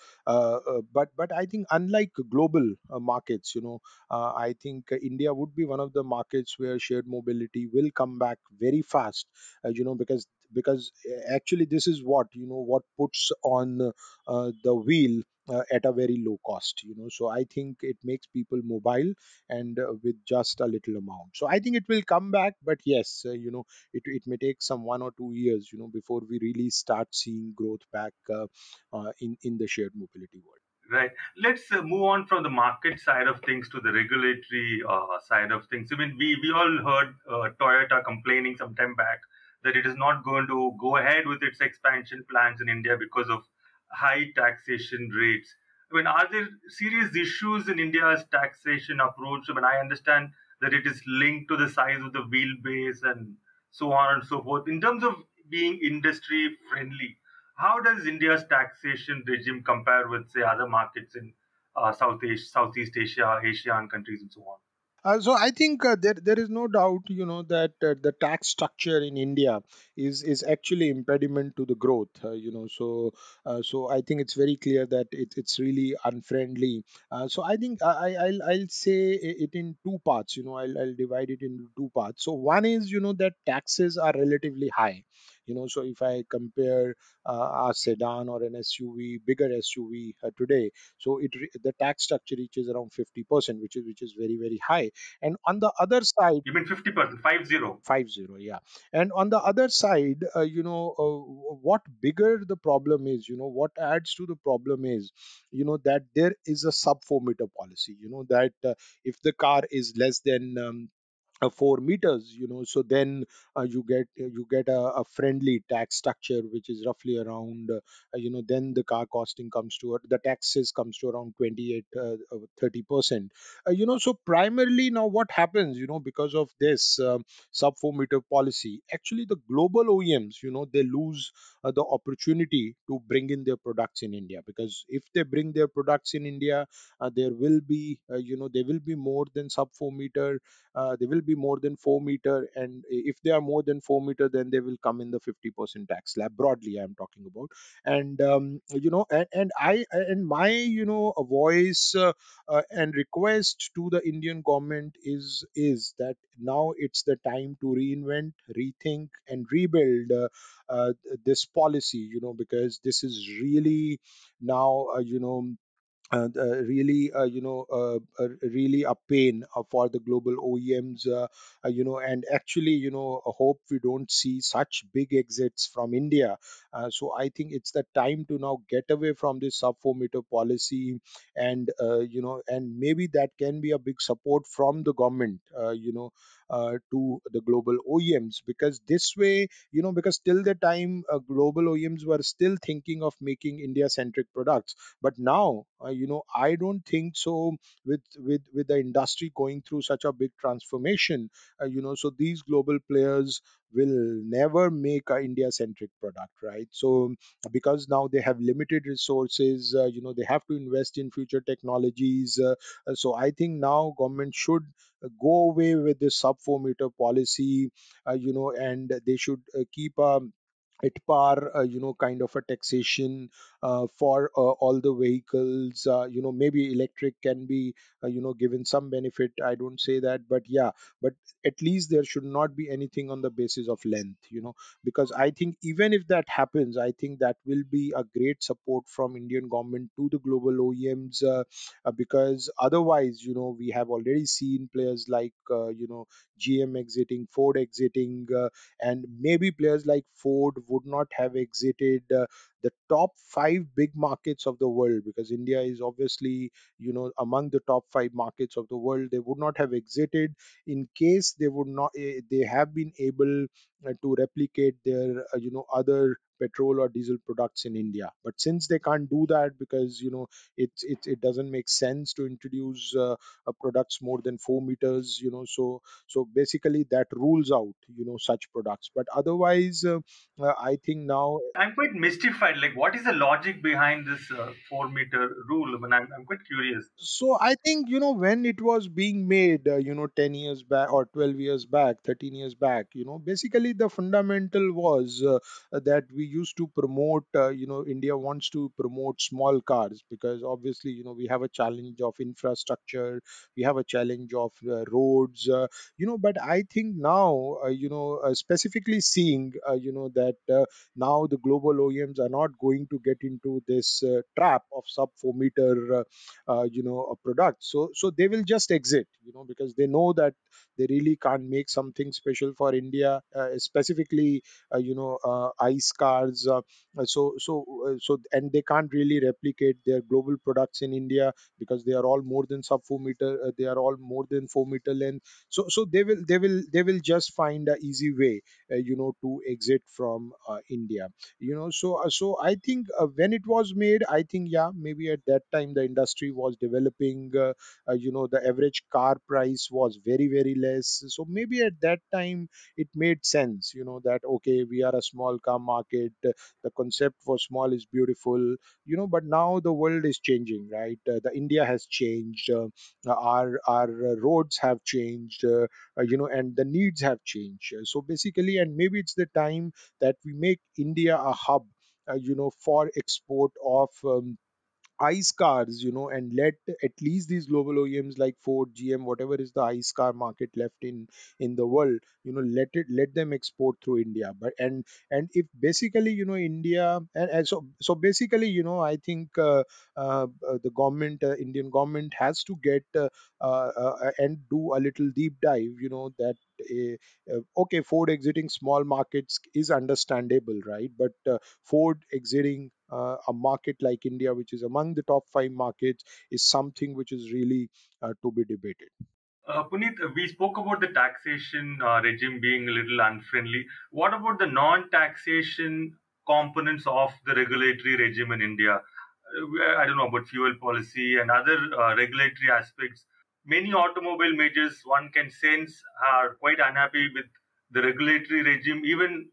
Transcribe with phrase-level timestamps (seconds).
[0.93, 5.81] but but i think unlike global markets you know I think India would be one
[5.81, 9.27] of the markets where shared mobility will come back very fast.
[9.65, 13.93] You know, because because uh, actually this is what you know what puts on
[14.29, 15.23] uh, the wheel.
[15.49, 19.13] Uh, at a very low cost you know so i think it makes people mobile
[19.51, 22.79] and uh, with just a little amount so i think it will come back but
[22.85, 25.89] yes uh, you know it, it may take some one or two years you know
[25.89, 28.47] before we really start seeing growth back uh,
[28.93, 31.11] uh, in in the shared mobility world Right.
[31.39, 34.83] Let's move on from the market side of things to the regulatory
[35.27, 35.89] side of things.
[35.91, 37.15] I mean, we, we all heard
[37.59, 39.21] Toyota complaining some time back
[39.65, 43.29] that it is not going to go ahead with its expansion plans in India because
[43.31, 43.43] of
[43.91, 45.55] high taxation rates.
[45.93, 49.45] I mean, are there serious issues in India's taxation approach?
[49.51, 53.35] I mean, I understand that it is linked to the size of the wheelbase and
[53.71, 54.69] so on and so forth.
[54.69, 55.15] In terms of
[55.51, 57.19] being industry friendly,
[57.57, 61.33] how does India's taxation regime compare with, say, other markets in
[61.77, 64.57] uh, South Asia, Southeast Asia, ASEAN countries, and so on?
[65.05, 68.13] Uh, so I think uh, there there is no doubt, you know, that uh, the
[68.21, 69.61] tax structure in India
[69.97, 72.11] is is actually impediment to the growth.
[72.25, 73.13] Uh, you know, so
[73.45, 76.85] uh, so I think it's very clear that it, it's really unfriendly.
[77.11, 78.99] Uh, so I think I I- I'll I'll say
[79.45, 80.37] it in two parts.
[80.37, 82.25] You know, I'll I'll divide it into two parts.
[82.25, 85.05] So one is you know that taxes are relatively high.
[85.47, 86.95] You know, so if I compare
[87.27, 92.05] uh, a sedan or an SUV, bigger SUV uh, today, so it re- the tax
[92.05, 96.01] structure reaches around 50%, which is which is very very high and on the other
[96.03, 97.81] side You mean 50%, 5 0.
[97.85, 98.59] 50 yeah
[98.93, 103.37] and on the other side uh, you know uh, what bigger the problem is you
[103.37, 105.13] know what adds to the problem is
[105.51, 108.75] you know that there is a sub 4 meter policy you know that uh,
[109.05, 110.89] if the car is less than um,
[111.43, 113.25] uh, four meters you know so then
[113.57, 117.81] uh, you get you get a, a friendly tax structure which is roughly around uh,
[118.15, 122.01] you know then the car costing comes to the taxes comes to around 28 uh,
[122.35, 123.33] uh, 30 percent.
[123.69, 127.93] You know so primarily now what happens you know because of this um, sub 4
[127.93, 131.31] meter policy actually the global oems you know they lose
[131.65, 136.15] the opportunity to bring in their products in india because if they bring their products
[136.15, 136.67] in india
[137.15, 137.99] there will be
[138.31, 140.41] you know there will be more than sub 4 meter
[140.99, 144.29] they will be more than 4 meter and if they are more than 4 meter
[144.29, 147.49] then they will come in the 50% tax slab broadly i'm talking about.
[147.85, 152.13] And um, you know and, and i and my you know a voice uh,
[152.49, 157.67] uh, and request to the indian government is is that now it's the time to
[157.67, 160.29] reinvent rethink and rebuild uh,
[160.69, 160.93] uh,
[161.25, 164.01] this policy you know because this is really
[164.41, 165.55] now uh, you know
[166.13, 166.29] uh,
[166.67, 171.07] really uh, you know uh, uh, really a pain uh, for the global OEMs
[171.71, 175.95] you know and actually you know I hope we don't see such big exits from
[175.95, 176.37] India.
[176.91, 180.23] So I think it's the time to now get away from this sub 4 meter
[180.23, 181.01] policy
[181.37, 181.71] and
[182.09, 185.41] you know and maybe that can be a big support from the government
[185.75, 186.11] you know
[186.53, 191.19] uh, to the global OEMs because this way you know because till the time uh,
[191.19, 194.75] global OEMs were still thinking of making India centric products.
[195.01, 199.63] But now uh, you know i don't think so with with with the industry going
[199.63, 201.31] through such a big transformation.
[201.61, 203.41] Uh, you know so these global players
[203.75, 206.69] will never make a india centric product right?
[206.71, 207.15] So
[207.51, 211.41] because now they have limited resources uh, you know they have to invest in future
[211.41, 212.55] technologies uh,
[212.87, 214.65] uh, so i think now government should
[215.05, 217.71] uh, go away with this sub 4 meter policy
[218.09, 220.21] uh, you know and they should uh, keep a
[220.85, 223.31] at par, uh, you know, kind of a taxation
[223.63, 225.87] uh, for uh, all the vehicles.
[225.87, 229.33] Uh, you know, maybe electric can be, uh, you know, given some benefit.
[229.45, 231.13] I don't say that, but yeah, but
[231.47, 235.13] at least there should not be anything on the basis of length, you know, because
[235.13, 239.17] I think even if that happens, I think that will be a great support from
[239.17, 241.45] Indian government to the global OEMs, uh,
[241.93, 246.07] because otherwise, you know, we have already seen players like, you know,
[246.41, 248.27] GM exiting, Ford exiting.
[248.81, 252.27] And maybe players like Ford would not have exited uh,
[252.63, 257.51] the top five big markets of the world because India is obviously you know among
[257.51, 259.09] the top five markets of the world.
[259.13, 260.35] They would not have exited
[260.67, 263.47] in case they would not eh, they have been able
[263.87, 268.11] uh, to replicate their uh, you know other petrol or diesel products in India.
[268.25, 270.27] But since they can't do that because you know
[270.57, 273.17] it it, it doesn't make sense to introduce uh,
[273.61, 278.17] products more than four meters, you know, so so basically that rules out you know
[278.19, 279.99] such products but otherwise uh,
[280.41, 282.57] uh, i think now I'm quite mystified.
[282.59, 285.75] Like, what is the logic behind this uh, four meter rule?
[285.77, 286.89] I mean, I'm, I'm quite curious.
[286.97, 290.63] so i think you know when it was being made uh, you know 10 years
[290.63, 295.39] back or 12 years back 13 years back you know basically the fundamental was uh,
[295.89, 300.43] that we used to promote uh, you know india wants to promote small cars because
[300.55, 303.21] obviously you know we have a challenge of infrastructure
[303.57, 305.67] we have a challenge of uh, roads uh,
[305.99, 310.09] you know but i think now uh, you know uh, specifically seeing uh, you know
[310.21, 310.65] that uh,
[310.97, 315.11] now the global oems are not going to get into this uh, trap of sub
[315.21, 316.05] 4 meter uh,
[316.49, 317.59] uh, you know a product.
[317.65, 320.35] So so they will just exit you know because they know that
[320.79, 324.43] they really can't make something special for india uh, specifically
[324.75, 326.47] uh, you know uh, ice cars cars.
[326.49, 326.61] Uh,
[326.99, 331.33] uh, so so uh, so and they can't really replicate their global products in India
[331.59, 333.53] because they are all more than sub four meter.
[333.57, 335.25] They are all more than four meter length.
[335.49, 339.15] So so they will they will they will just find a easy way, you know,
[339.23, 340.33] to exit from
[340.71, 341.09] India.
[341.39, 345.21] You know, so so I think when it was made, I think yeah, maybe at
[345.27, 347.33] that time the industry was developing.
[347.37, 347.53] Uh,
[347.89, 351.03] uh, you know, the average car price was very very less.
[351.09, 353.73] So maybe at that time it made sense.
[353.75, 356.02] You know that okay, we are a small car market.
[356.27, 356.33] Uh,
[356.65, 358.39] The concept for small is beautiful.
[358.85, 360.99] You know, but now the world is changing, right?
[361.09, 362.51] Uh, the India has changed.
[362.51, 362.69] Uh,
[363.07, 365.45] our our uh, roads have changed.
[365.45, 365.67] Uh,
[365.99, 367.75] uh, you know, and the needs have changed.
[367.75, 371.67] Uh, So basically, and maybe it's the time that we make India a hub.
[372.09, 374.37] Uh, you know, for export of um,
[375.01, 379.35] ICE cars, you know, and let at least these global OEMs like Ford, GM, whatever
[379.35, 381.09] is the ICE car market left in
[381.41, 384.33] in the world, you know, let it let them export through India.
[384.39, 388.81] But and and if basically, you know, India and, and so so basically, you know,
[388.81, 389.65] I think uh,
[389.97, 393.09] uh, uh, the government, uh, Indian government, has to get uh,
[393.41, 395.81] uh, uh, and do a little deep dive.
[395.81, 396.37] You know that.
[396.71, 396.97] Uh,
[397.33, 400.91] uh, okay, Ford exiting small markets is understandable, right?
[400.97, 405.51] But uh, Ford exiting uh, a market like India, which is among the top five
[405.51, 407.71] markets, is something which is really
[408.03, 408.89] uh, to be debated.
[409.49, 413.67] Uh, Puneet, we spoke about the taxation uh, regime being a little unfriendly.
[413.91, 415.95] What about the non-taxation
[416.27, 418.75] components of the regulatory regime in India?
[418.75, 423.05] Uh, I don't know about fuel policy and other uh, regulatory aspects.
[423.45, 427.27] Many automobile majors, one can sense, are quite unhappy with
[427.73, 428.83] the regulatory regime.
[428.85, 429.27] Even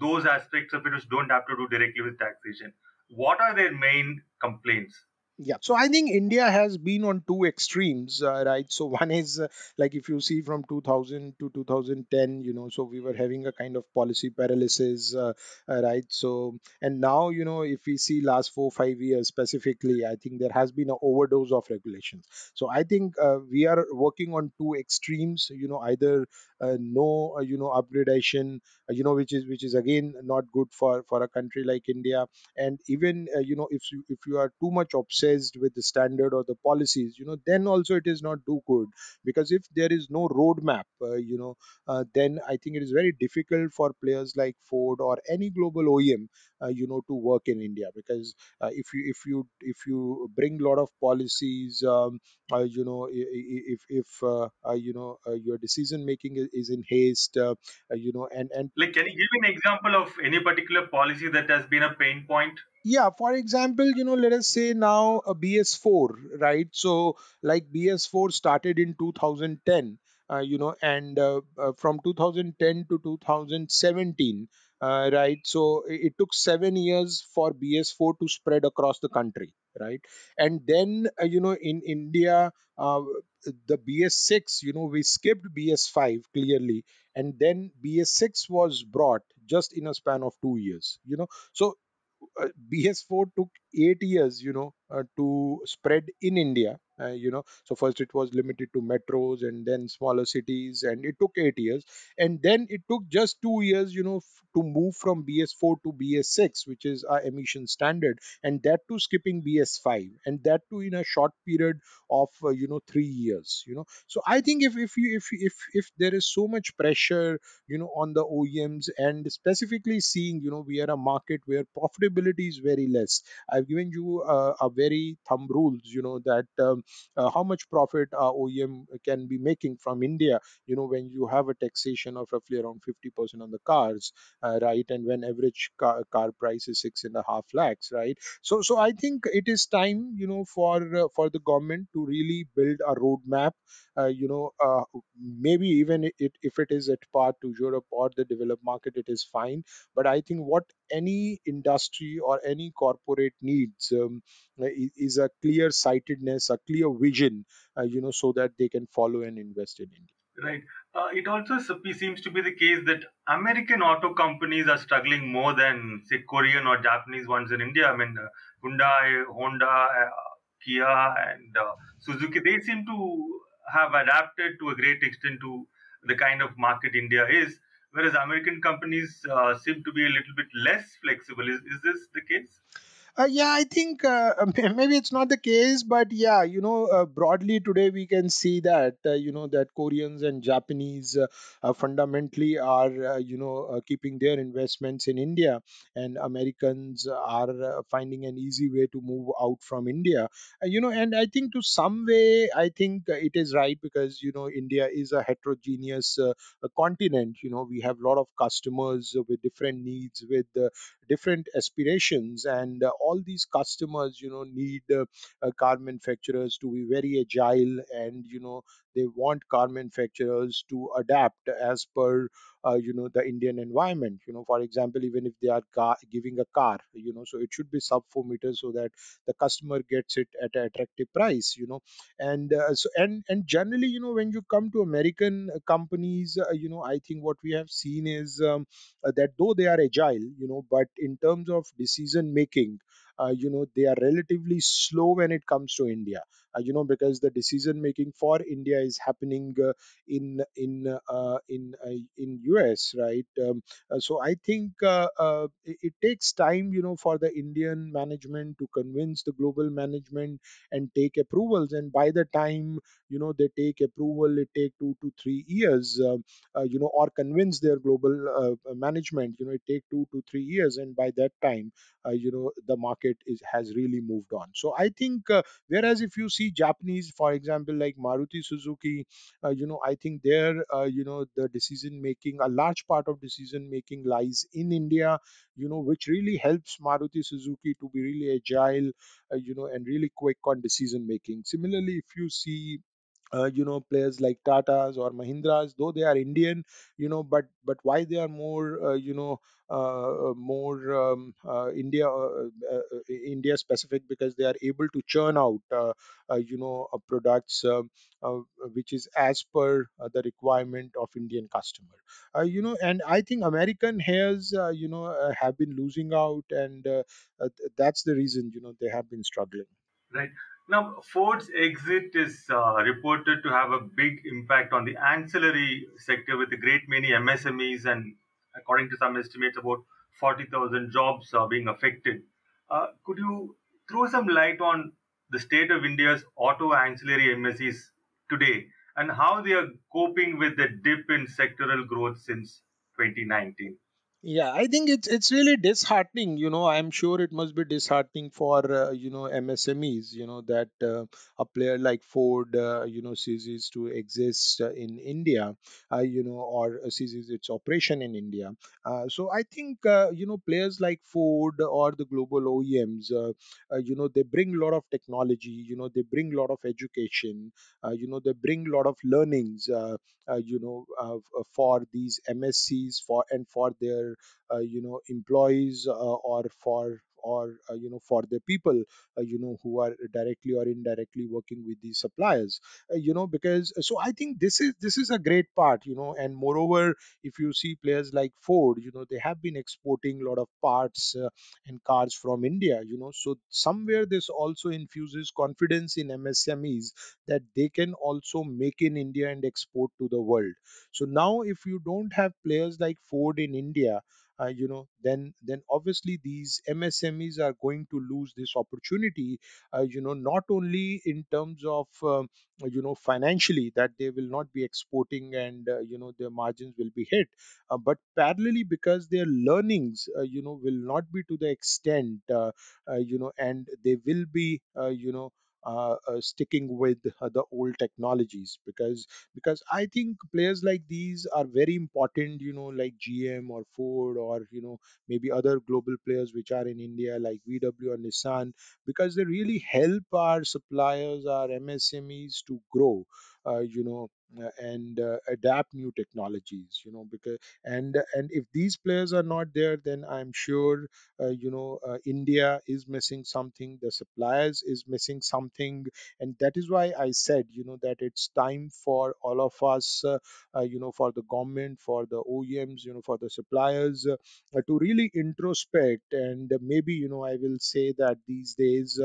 [0.00, 2.72] those aspects of it which don't have to do directly with taxation.
[3.08, 5.05] What are their main complaints?
[5.38, 8.64] Yeah, so I think India has been on two extremes, uh, right?
[8.72, 12.84] So one is uh, like if you see from 2000 to 2010, you know, so
[12.84, 15.34] we were having a kind of policy paralysis, uh,
[15.68, 16.04] uh, right?
[16.08, 20.40] So and now, you know, if we see last four five years specifically, I think
[20.40, 22.24] there has been an overdose of regulations.
[22.54, 26.26] So I think uh, we are working on two extremes, you know, either
[26.62, 31.02] uh, no, you know, upgradation, you know, which is which is again not good for
[31.08, 32.24] for a country like India
[32.56, 35.25] and even you know if you if you are too much obsessed
[35.60, 38.88] with the standard or the policies you know then also it is not too good
[39.24, 41.54] because if there is no roadmap uh, you know
[41.88, 45.84] uh, then i think it is very difficult for players like ford or any global
[45.96, 46.26] oem
[46.62, 50.30] uh, you know to work in india because uh, if you if you if you
[50.34, 52.18] bring lot of policies um,
[52.52, 56.70] uh, you know if if uh, uh, you know uh, your decision making is, is
[56.70, 57.54] in haste uh,
[57.90, 61.28] uh, you know and and Like, can you give an example of any particular policy
[61.30, 62.58] that has been a pain point?
[62.94, 66.68] Yeah for example you know let us say now a bs4 right?
[66.72, 69.98] So like bs4 started in 2010
[70.30, 74.48] uh, you know and uh, uh, from 2010 to 2017
[74.80, 75.38] uh, right?
[75.42, 80.00] So it, took 7 years for bs4 to spread across the country right?
[80.38, 83.02] And then uh, you know in india uh,
[83.66, 89.86] the bs6 you know we skipped bs5 clearly and then bs6 was brought just in
[89.86, 91.26] a span of 2 years you know?
[91.52, 91.74] So
[92.40, 96.78] uh, BS4 took eight years, you know, uh, to spread in India.
[97.00, 101.04] Uh, you know, so first it was limited to metros and then smaller cities, and
[101.04, 101.84] it took eight years,
[102.18, 105.92] and then it took just two years, you know, f- to move from BS4 to
[105.92, 110.94] BS6, which is our emission standard, and that to skipping BS5, and that too in
[110.94, 111.76] a short period
[112.10, 113.62] of uh, you know three years.
[113.66, 116.76] You know, so I think if if you if if if there is so much
[116.78, 121.40] pressure you know on the OEMs and specifically seeing you know we are a market
[121.46, 123.22] where profitability is very less.
[123.52, 126.82] I've given you uh, a very thumb rules you know that um,
[127.16, 131.48] uh, how much profit OEM can be making from India you know when you have
[131.48, 136.02] a taxation of roughly around 50% on the cars uh, right and when average car,
[136.10, 139.66] car price is six and a half lakhs right so so I think it is
[139.66, 143.52] time you know for uh, for the government to really build a roadmap
[143.98, 144.82] uh, you know uh,
[145.18, 149.06] maybe even it if it is at par to Europe or the developed market, it
[149.08, 149.64] is fine.
[149.94, 154.22] But I think what any industry or any corporate needs um,
[154.58, 157.44] is a clear sightedness, a clear vision,
[157.78, 160.12] uh, you know, so that they can follow and invest in India.
[160.42, 160.62] Right.
[160.94, 161.58] Uh, it also
[161.92, 166.66] seems to be the case that American auto companies are struggling more than, say, Korean
[166.66, 167.86] or Japanese ones in India.
[167.86, 168.28] I mean, uh,
[168.62, 170.10] Hyundai, Honda, uh,
[170.62, 173.40] Kia, and uh, Suzuki, they seem to
[173.72, 175.66] have adapted to a great extent to
[176.04, 177.58] the kind of market India is,
[177.92, 181.48] whereas American companies uh, seem to be a little bit less flexible.
[181.48, 182.60] Is, is this the case?
[183.18, 184.34] Uh, yeah, I think uh,
[184.74, 188.60] maybe it's not the case, but yeah, you know, uh, broadly today we can see
[188.60, 191.26] that uh, you know that Koreans and Japanese uh,
[191.62, 195.60] uh, fundamentally are you know keeping their investments in India,
[195.94, 200.28] and Americans are finding an easy way to move out from India.
[200.62, 204.32] You know, and I think to some way, I think it is right because you
[204.34, 206.18] know India is a heterogeneous
[206.76, 207.38] continent.
[207.42, 210.46] You know, we have a lot of customers with different needs, with
[211.08, 215.04] different aspirations and all these customers you know need uh,
[215.42, 218.62] uh, car manufacturers to be very agile and you know
[218.96, 222.28] they want car manufacturers to adapt as per
[222.66, 224.20] uh, you know the indian environment.
[224.26, 227.38] You know for example even if they are car, giving a car you know so
[227.38, 228.90] it should be sub 4 meters so that
[229.26, 231.80] the customer gets it at an attractive price you know.
[232.18, 236.52] And uh, so and and generally you know when you come to american companies uh,
[236.52, 238.66] you know i think what we have seen is um,
[239.04, 242.78] uh, that though they are agile you know but in terms of decision making
[243.18, 246.22] uh, you know they are relatively slow when it comes to india
[246.56, 249.72] uh, you know because the decision making for india is happening uh,
[250.06, 250.72] in in
[251.16, 253.26] uh, in uh, in us right?
[253.46, 255.08] Um, uh, so i think uh,
[255.64, 260.40] it, it takes time you know for the indian management to convince the global management
[260.72, 261.72] and take approvals.
[261.72, 265.98] And by the time you know they take approval it take 2 to 3 years
[266.00, 270.76] you know or convince their global management you know it take 2 to 3 years.
[270.76, 271.72] And by that time
[272.12, 274.50] you know the market is has really moved on.
[274.54, 279.06] So i think uh, whereas if you see japanese for example like maruti suzuki
[279.44, 283.08] uh, you know i think there uh, you know the decision making a large part
[283.08, 285.18] of decision making lies in india
[285.56, 288.90] you know which really helps maruti suzuki to be really agile
[289.32, 291.42] uh, you know and really quick on decision making.
[291.44, 292.78] Similarly if you see
[293.32, 296.64] uh, you know players like tatas or mahindras though they are indian
[296.96, 301.70] you know but but why they are more uh, you know uh, more um, uh,
[301.72, 302.48] india uh,
[303.34, 305.60] india specific because they are able to churn out
[306.50, 307.90] you know products um,
[308.74, 313.98] which is as per the requirement of indian customer you know and i think american
[314.00, 314.52] hairs
[314.82, 315.04] you know
[315.40, 319.66] have been losing out and th- that's the reason you know they have been struggling
[320.12, 320.30] Right.
[320.68, 326.36] Now, Ford's exit is uh, reported to have a big impact on the ancillary sector
[326.36, 328.16] with a great many MSMEs and,
[328.56, 329.84] according to some estimates, about
[330.18, 332.22] 40,000 jobs are being affected.
[332.68, 333.56] Uh, could you
[333.88, 334.92] throw some light on
[335.30, 337.76] the state of India's auto ancillary MSEs
[338.28, 342.62] today and how they are coping with the dip in sectoral growth since
[342.98, 343.76] 2019?
[344.28, 346.36] Yeah, I think it's it's really disheartening.
[346.36, 350.12] You know, I'm sure it must be disheartening for uh, you know MSMEs.
[350.12, 351.04] You know that uh,
[351.38, 355.54] a player like Ford, uh, you know, ceases to exist uh, in India.
[355.92, 358.50] Uh, you know, or uh, ceases its operation in India.
[358.84, 363.12] Uh, so I think uh, you know players like Ford or the global OEMs.
[363.12, 363.32] Uh,
[363.72, 365.50] uh, you know, they bring a lot of technology.
[365.70, 367.52] You know, they bring a lot of education.
[367.84, 369.68] Uh, you know, they bring a lot of learnings.
[369.68, 369.96] Uh,
[370.28, 371.18] uh, you know, uh,
[371.54, 374.14] for these MSCs for and for their uh,
[374.58, 378.82] you know employees uh, or for or uh, you know for the people
[379.18, 382.60] uh, you know who are directly or indirectly working with these suppliers
[382.92, 385.94] uh, you know because so i think this is this is a great part you
[385.94, 390.20] know and moreover if you see players like ford you know they have been exporting
[390.20, 391.28] a lot of parts uh,
[391.66, 396.92] and cars from india you know so somewhere this also infuses confidence in msmes
[397.28, 400.52] that they can also make in india and export to the world.
[400.92, 404.00] So now if you don't have players like ford in india
[404.40, 409.38] uh, you know then then obviously these msmes are going to lose this opportunity
[409.76, 412.28] uh, you know not only in terms of um,
[412.64, 416.74] you know financially that they will not be exporting and uh, you know their margins
[416.78, 417.28] will be hit
[417.70, 422.20] uh, but parallelly because their learnings uh, you know will not be to the extent
[422.32, 422.50] uh,
[422.90, 425.30] uh, you know and they will be uh, you know
[425.66, 431.26] uh, uh, sticking with uh, the old technologies because because I think players like these
[431.34, 435.96] are very important, you know, like GM or Ford or you know maybe other global
[436.06, 438.52] players which are in India like VW or Nissan
[438.86, 443.04] because they really help our suppliers, our MSMEs to grow,
[443.46, 444.08] uh, you know.
[444.44, 449.22] Uh, And uh, adapt new technologies, you know, because and and if these players are
[449.22, 450.88] not there, then I'm sure,
[451.20, 453.78] uh, you know, India is missing something.
[453.82, 455.86] The suppliers is missing something,
[456.20, 460.02] and that is why i said you know that it's time for all of us
[460.62, 464.06] you know for the government for the oems you know for the suppliers
[464.66, 468.98] to really introspect and maybe you know i will say that these days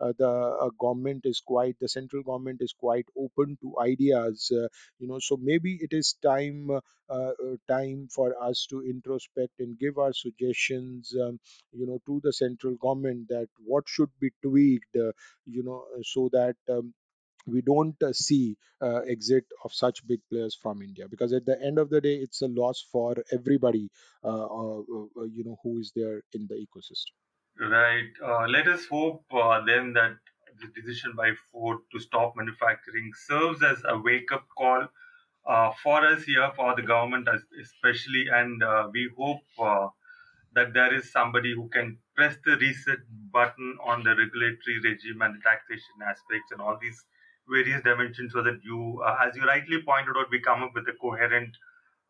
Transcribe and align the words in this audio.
uh, 0.00 0.12
the 0.18 0.28
uh, 0.28 0.68
government 0.80 1.22
is 1.24 1.40
quite 1.40 1.76
the 1.80 1.88
central 1.88 2.22
government 2.22 2.60
is 2.60 2.74
quite 2.78 3.06
open 3.18 3.56
to 3.60 3.74
ideas 3.80 4.50
uh, 4.62 4.66
you 4.98 5.08
know 5.08 5.18
so 5.18 5.36
maybe 5.40 5.78
it 5.80 5.92
is 5.92 6.14
time 6.22 6.70
uh, 6.70 6.80
uh, 7.10 7.32
time 7.68 8.08
for 8.14 8.34
us 8.42 8.66
to 8.68 8.82
introspect 8.82 9.52
and 9.58 9.78
give 9.78 9.98
our 9.98 10.12
suggestions 10.12 11.14
um, 11.22 11.38
you 11.72 11.86
know 11.86 11.98
to 12.06 12.20
the 12.22 12.32
central 12.32 12.74
government 12.76 13.28
that 13.28 13.48
what 13.64 13.84
should 13.86 14.10
be 14.20 14.30
tweaked 14.42 14.96
uh, 14.96 15.12
you 15.46 15.62
know 15.62 15.84
so 16.02 16.28
that 16.32 16.56
um, 16.70 16.92
we 17.48 17.62
don't 17.62 18.00
uh, 18.02 18.12
see 18.12 18.56
uh, 18.82 19.00
exit 19.08 19.44
of 19.64 19.72
such 19.72 20.06
big 20.06 20.20
players 20.30 20.54
from 20.54 20.82
India 20.82 21.06
because 21.08 21.32
at 21.32 21.46
the 21.46 21.60
end 21.62 21.78
of 21.78 21.90
the 21.90 22.00
day, 22.00 22.14
it's 22.14 22.42
a 22.42 22.48
loss 22.48 22.84
for 22.92 23.16
everybody, 23.32 23.90
uh, 24.24 24.28
uh, 24.28 24.78
uh, 24.78 25.24
you 25.32 25.44
know, 25.44 25.56
who 25.62 25.78
is 25.78 25.92
there 25.96 26.22
in 26.32 26.46
the 26.48 26.54
ecosystem. 26.54 27.14
Right. 27.60 28.10
Uh, 28.24 28.46
let 28.46 28.68
us 28.68 28.86
hope 28.86 29.24
uh, 29.32 29.60
then 29.64 29.92
that 29.94 30.16
the 30.60 30.80
decision 30.80 31.14
by 31.16 31.32
Ford 31.50 31.78
to 31.92 32.00
stop 32.00 32.34
manufacturing 32.36 33.10
serves 33.26 33.62
as 33.62 33.82
a 33.88 33.98
wake 33.98 34.32
up 34.32 34.46
call 34.56 34.88
uh, 35.46 35.72
for 35.82 36.04
us 36.06 36.22
here, 36.24 36.50
for 36.56 36.76
the 36.76 36.82
government 36.82 37.28
especially, 37.60 38.26
and 38.32 38.62
uh, 38.62 38.88
we 38.92 39.10
hope 39.16 39.40
uh, 39.58 39.88
that 40.54 40.74
there 40.74 40.94
is 40.94 41.10
somebody 41.10 41.54
who 41.54 41.68
can 41.68 41.98
press 42.16 42.36
the 42.44 42.56
reset 42.56 42.98
button 43.32 43.76
on 43.84 44.02
the 44.02 44.10
regulatory 44.10 44.78
regime 44.84 45.22
and 45.22 45.34
the 45.36 45.42
taxation 45.42 45.96
aspects 46.02 46.52
and 46.52 46.60
all 46.60 46.78
these 46.80 47.04
various 47.48 47.82
dimensions 47.82 48.32
so 48.32 48.42
that 48.42 48.60
you, 48.62 49.02
uh, 49.06 49.16
as 49.26 49.36
you 49.36 49.44
rightly 49.44 49.80
pointed 49.82 50.16
out, 50.16 50.26
we 50.30 50.40
come 50.40 50.62
up 50.62 50.72
with 50.74 50.86
a 50.88 50.96
coherent 51.00 51.56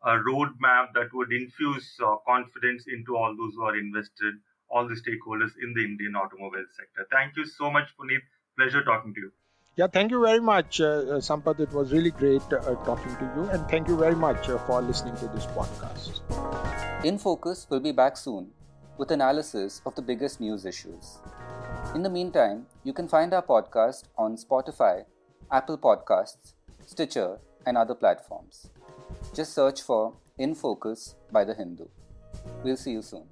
uh, 0.03 0.17
roadmap 0.27 0.87
that 0.93 1.09
would 1.13 1.31
infuse 1.31 1.89
uh, 2.05 2.15
confidence 2.27 2.85
into 2.91 3.15
all 3.15 3.35
those 3.37 3.53
who 3.55 3.63
are 3.63 3.77
invested, 3.77 4.35
all 4.69 4.87
the 4.87 4.95
stakeholders 4.95 5.51
in 5.61 5.73
the 5.73 5.83
Indian 5.83 6.15
automobile 6.15 6.65
sector. 6.75 7.07
Thank 7.11 7.35
you 7.37 7.45
so 7.45 7.71
much, 7.71 7.89
Puneet. 7.99 8.21
Pleasure 8.59 8.83
talking 8.83 9.13
to 9.13 9.21
you. 9.21 9.31
Yeah, 9.77 9.87
thank 9.87 10.11
you 10.11 10.21
very 10.21 10.41
much, 10.41 10.81
uh, 10.81 10.85
uh, 10.85 11.21
Sampath. 11.25 11.61
It 11.61 11.71
was 11.71 11.93
really 11.93 12.11
great 12.11 12.41
uh, 12.51 12.75
talking 12.87 13.15
to 13.15 13.31
you, 13.35 13.43
and 13.51 13.65
thank 13.69 13.87
you 13.87 13.95
very 13.97 14.15
much 14.15 14.49
uh, 14.49 14.57
for 14.65 14.81
listening 14.81 15.15
to 15.21 15.27
this 15.27 15.45
podcast. 15.57 16.19
In 17.05 17.17
Focus 17.17 17.67
will 17.69 17.79
be 17.79 17.93
back 17.93 18.17
soon 18.17 18.49
with 18.97 19.11
analysis 19.11 19.81
of 19.85 19.95
the 19.95 20.01
biggest 20.01 20.41
news 20.41 20.65
issues. 20.65 21.19
In 21.95 22.03
the 22.03 22.09
meantime, 22.09 22.65
you 22.83 22.91
can 22.91 23.07
find 23.07 23.33
our 23.33 23.41
podcast 23.41 24.09
on 24.17 24.35
Spotify, 24.35 25.05
Apple 25.49 25.77
Podcasts, 25.77 26.55
Stitcher, 26.85 27.39
and 27.65 27.77
other 27.77 27.95
platforms. 27.95 28.71
Just 29.33 29.53
search 29.53 29.81
for 29.81 30.15
In 30.37 30.53
Focus 30.53 31.15
by 31.31 31.45
The 31.45 31.53
Hindu. 31.53 31.87
We'll 32.65 32.75
see 32.75 32.91
you 32.91 33.03
soon. 33.03 33.23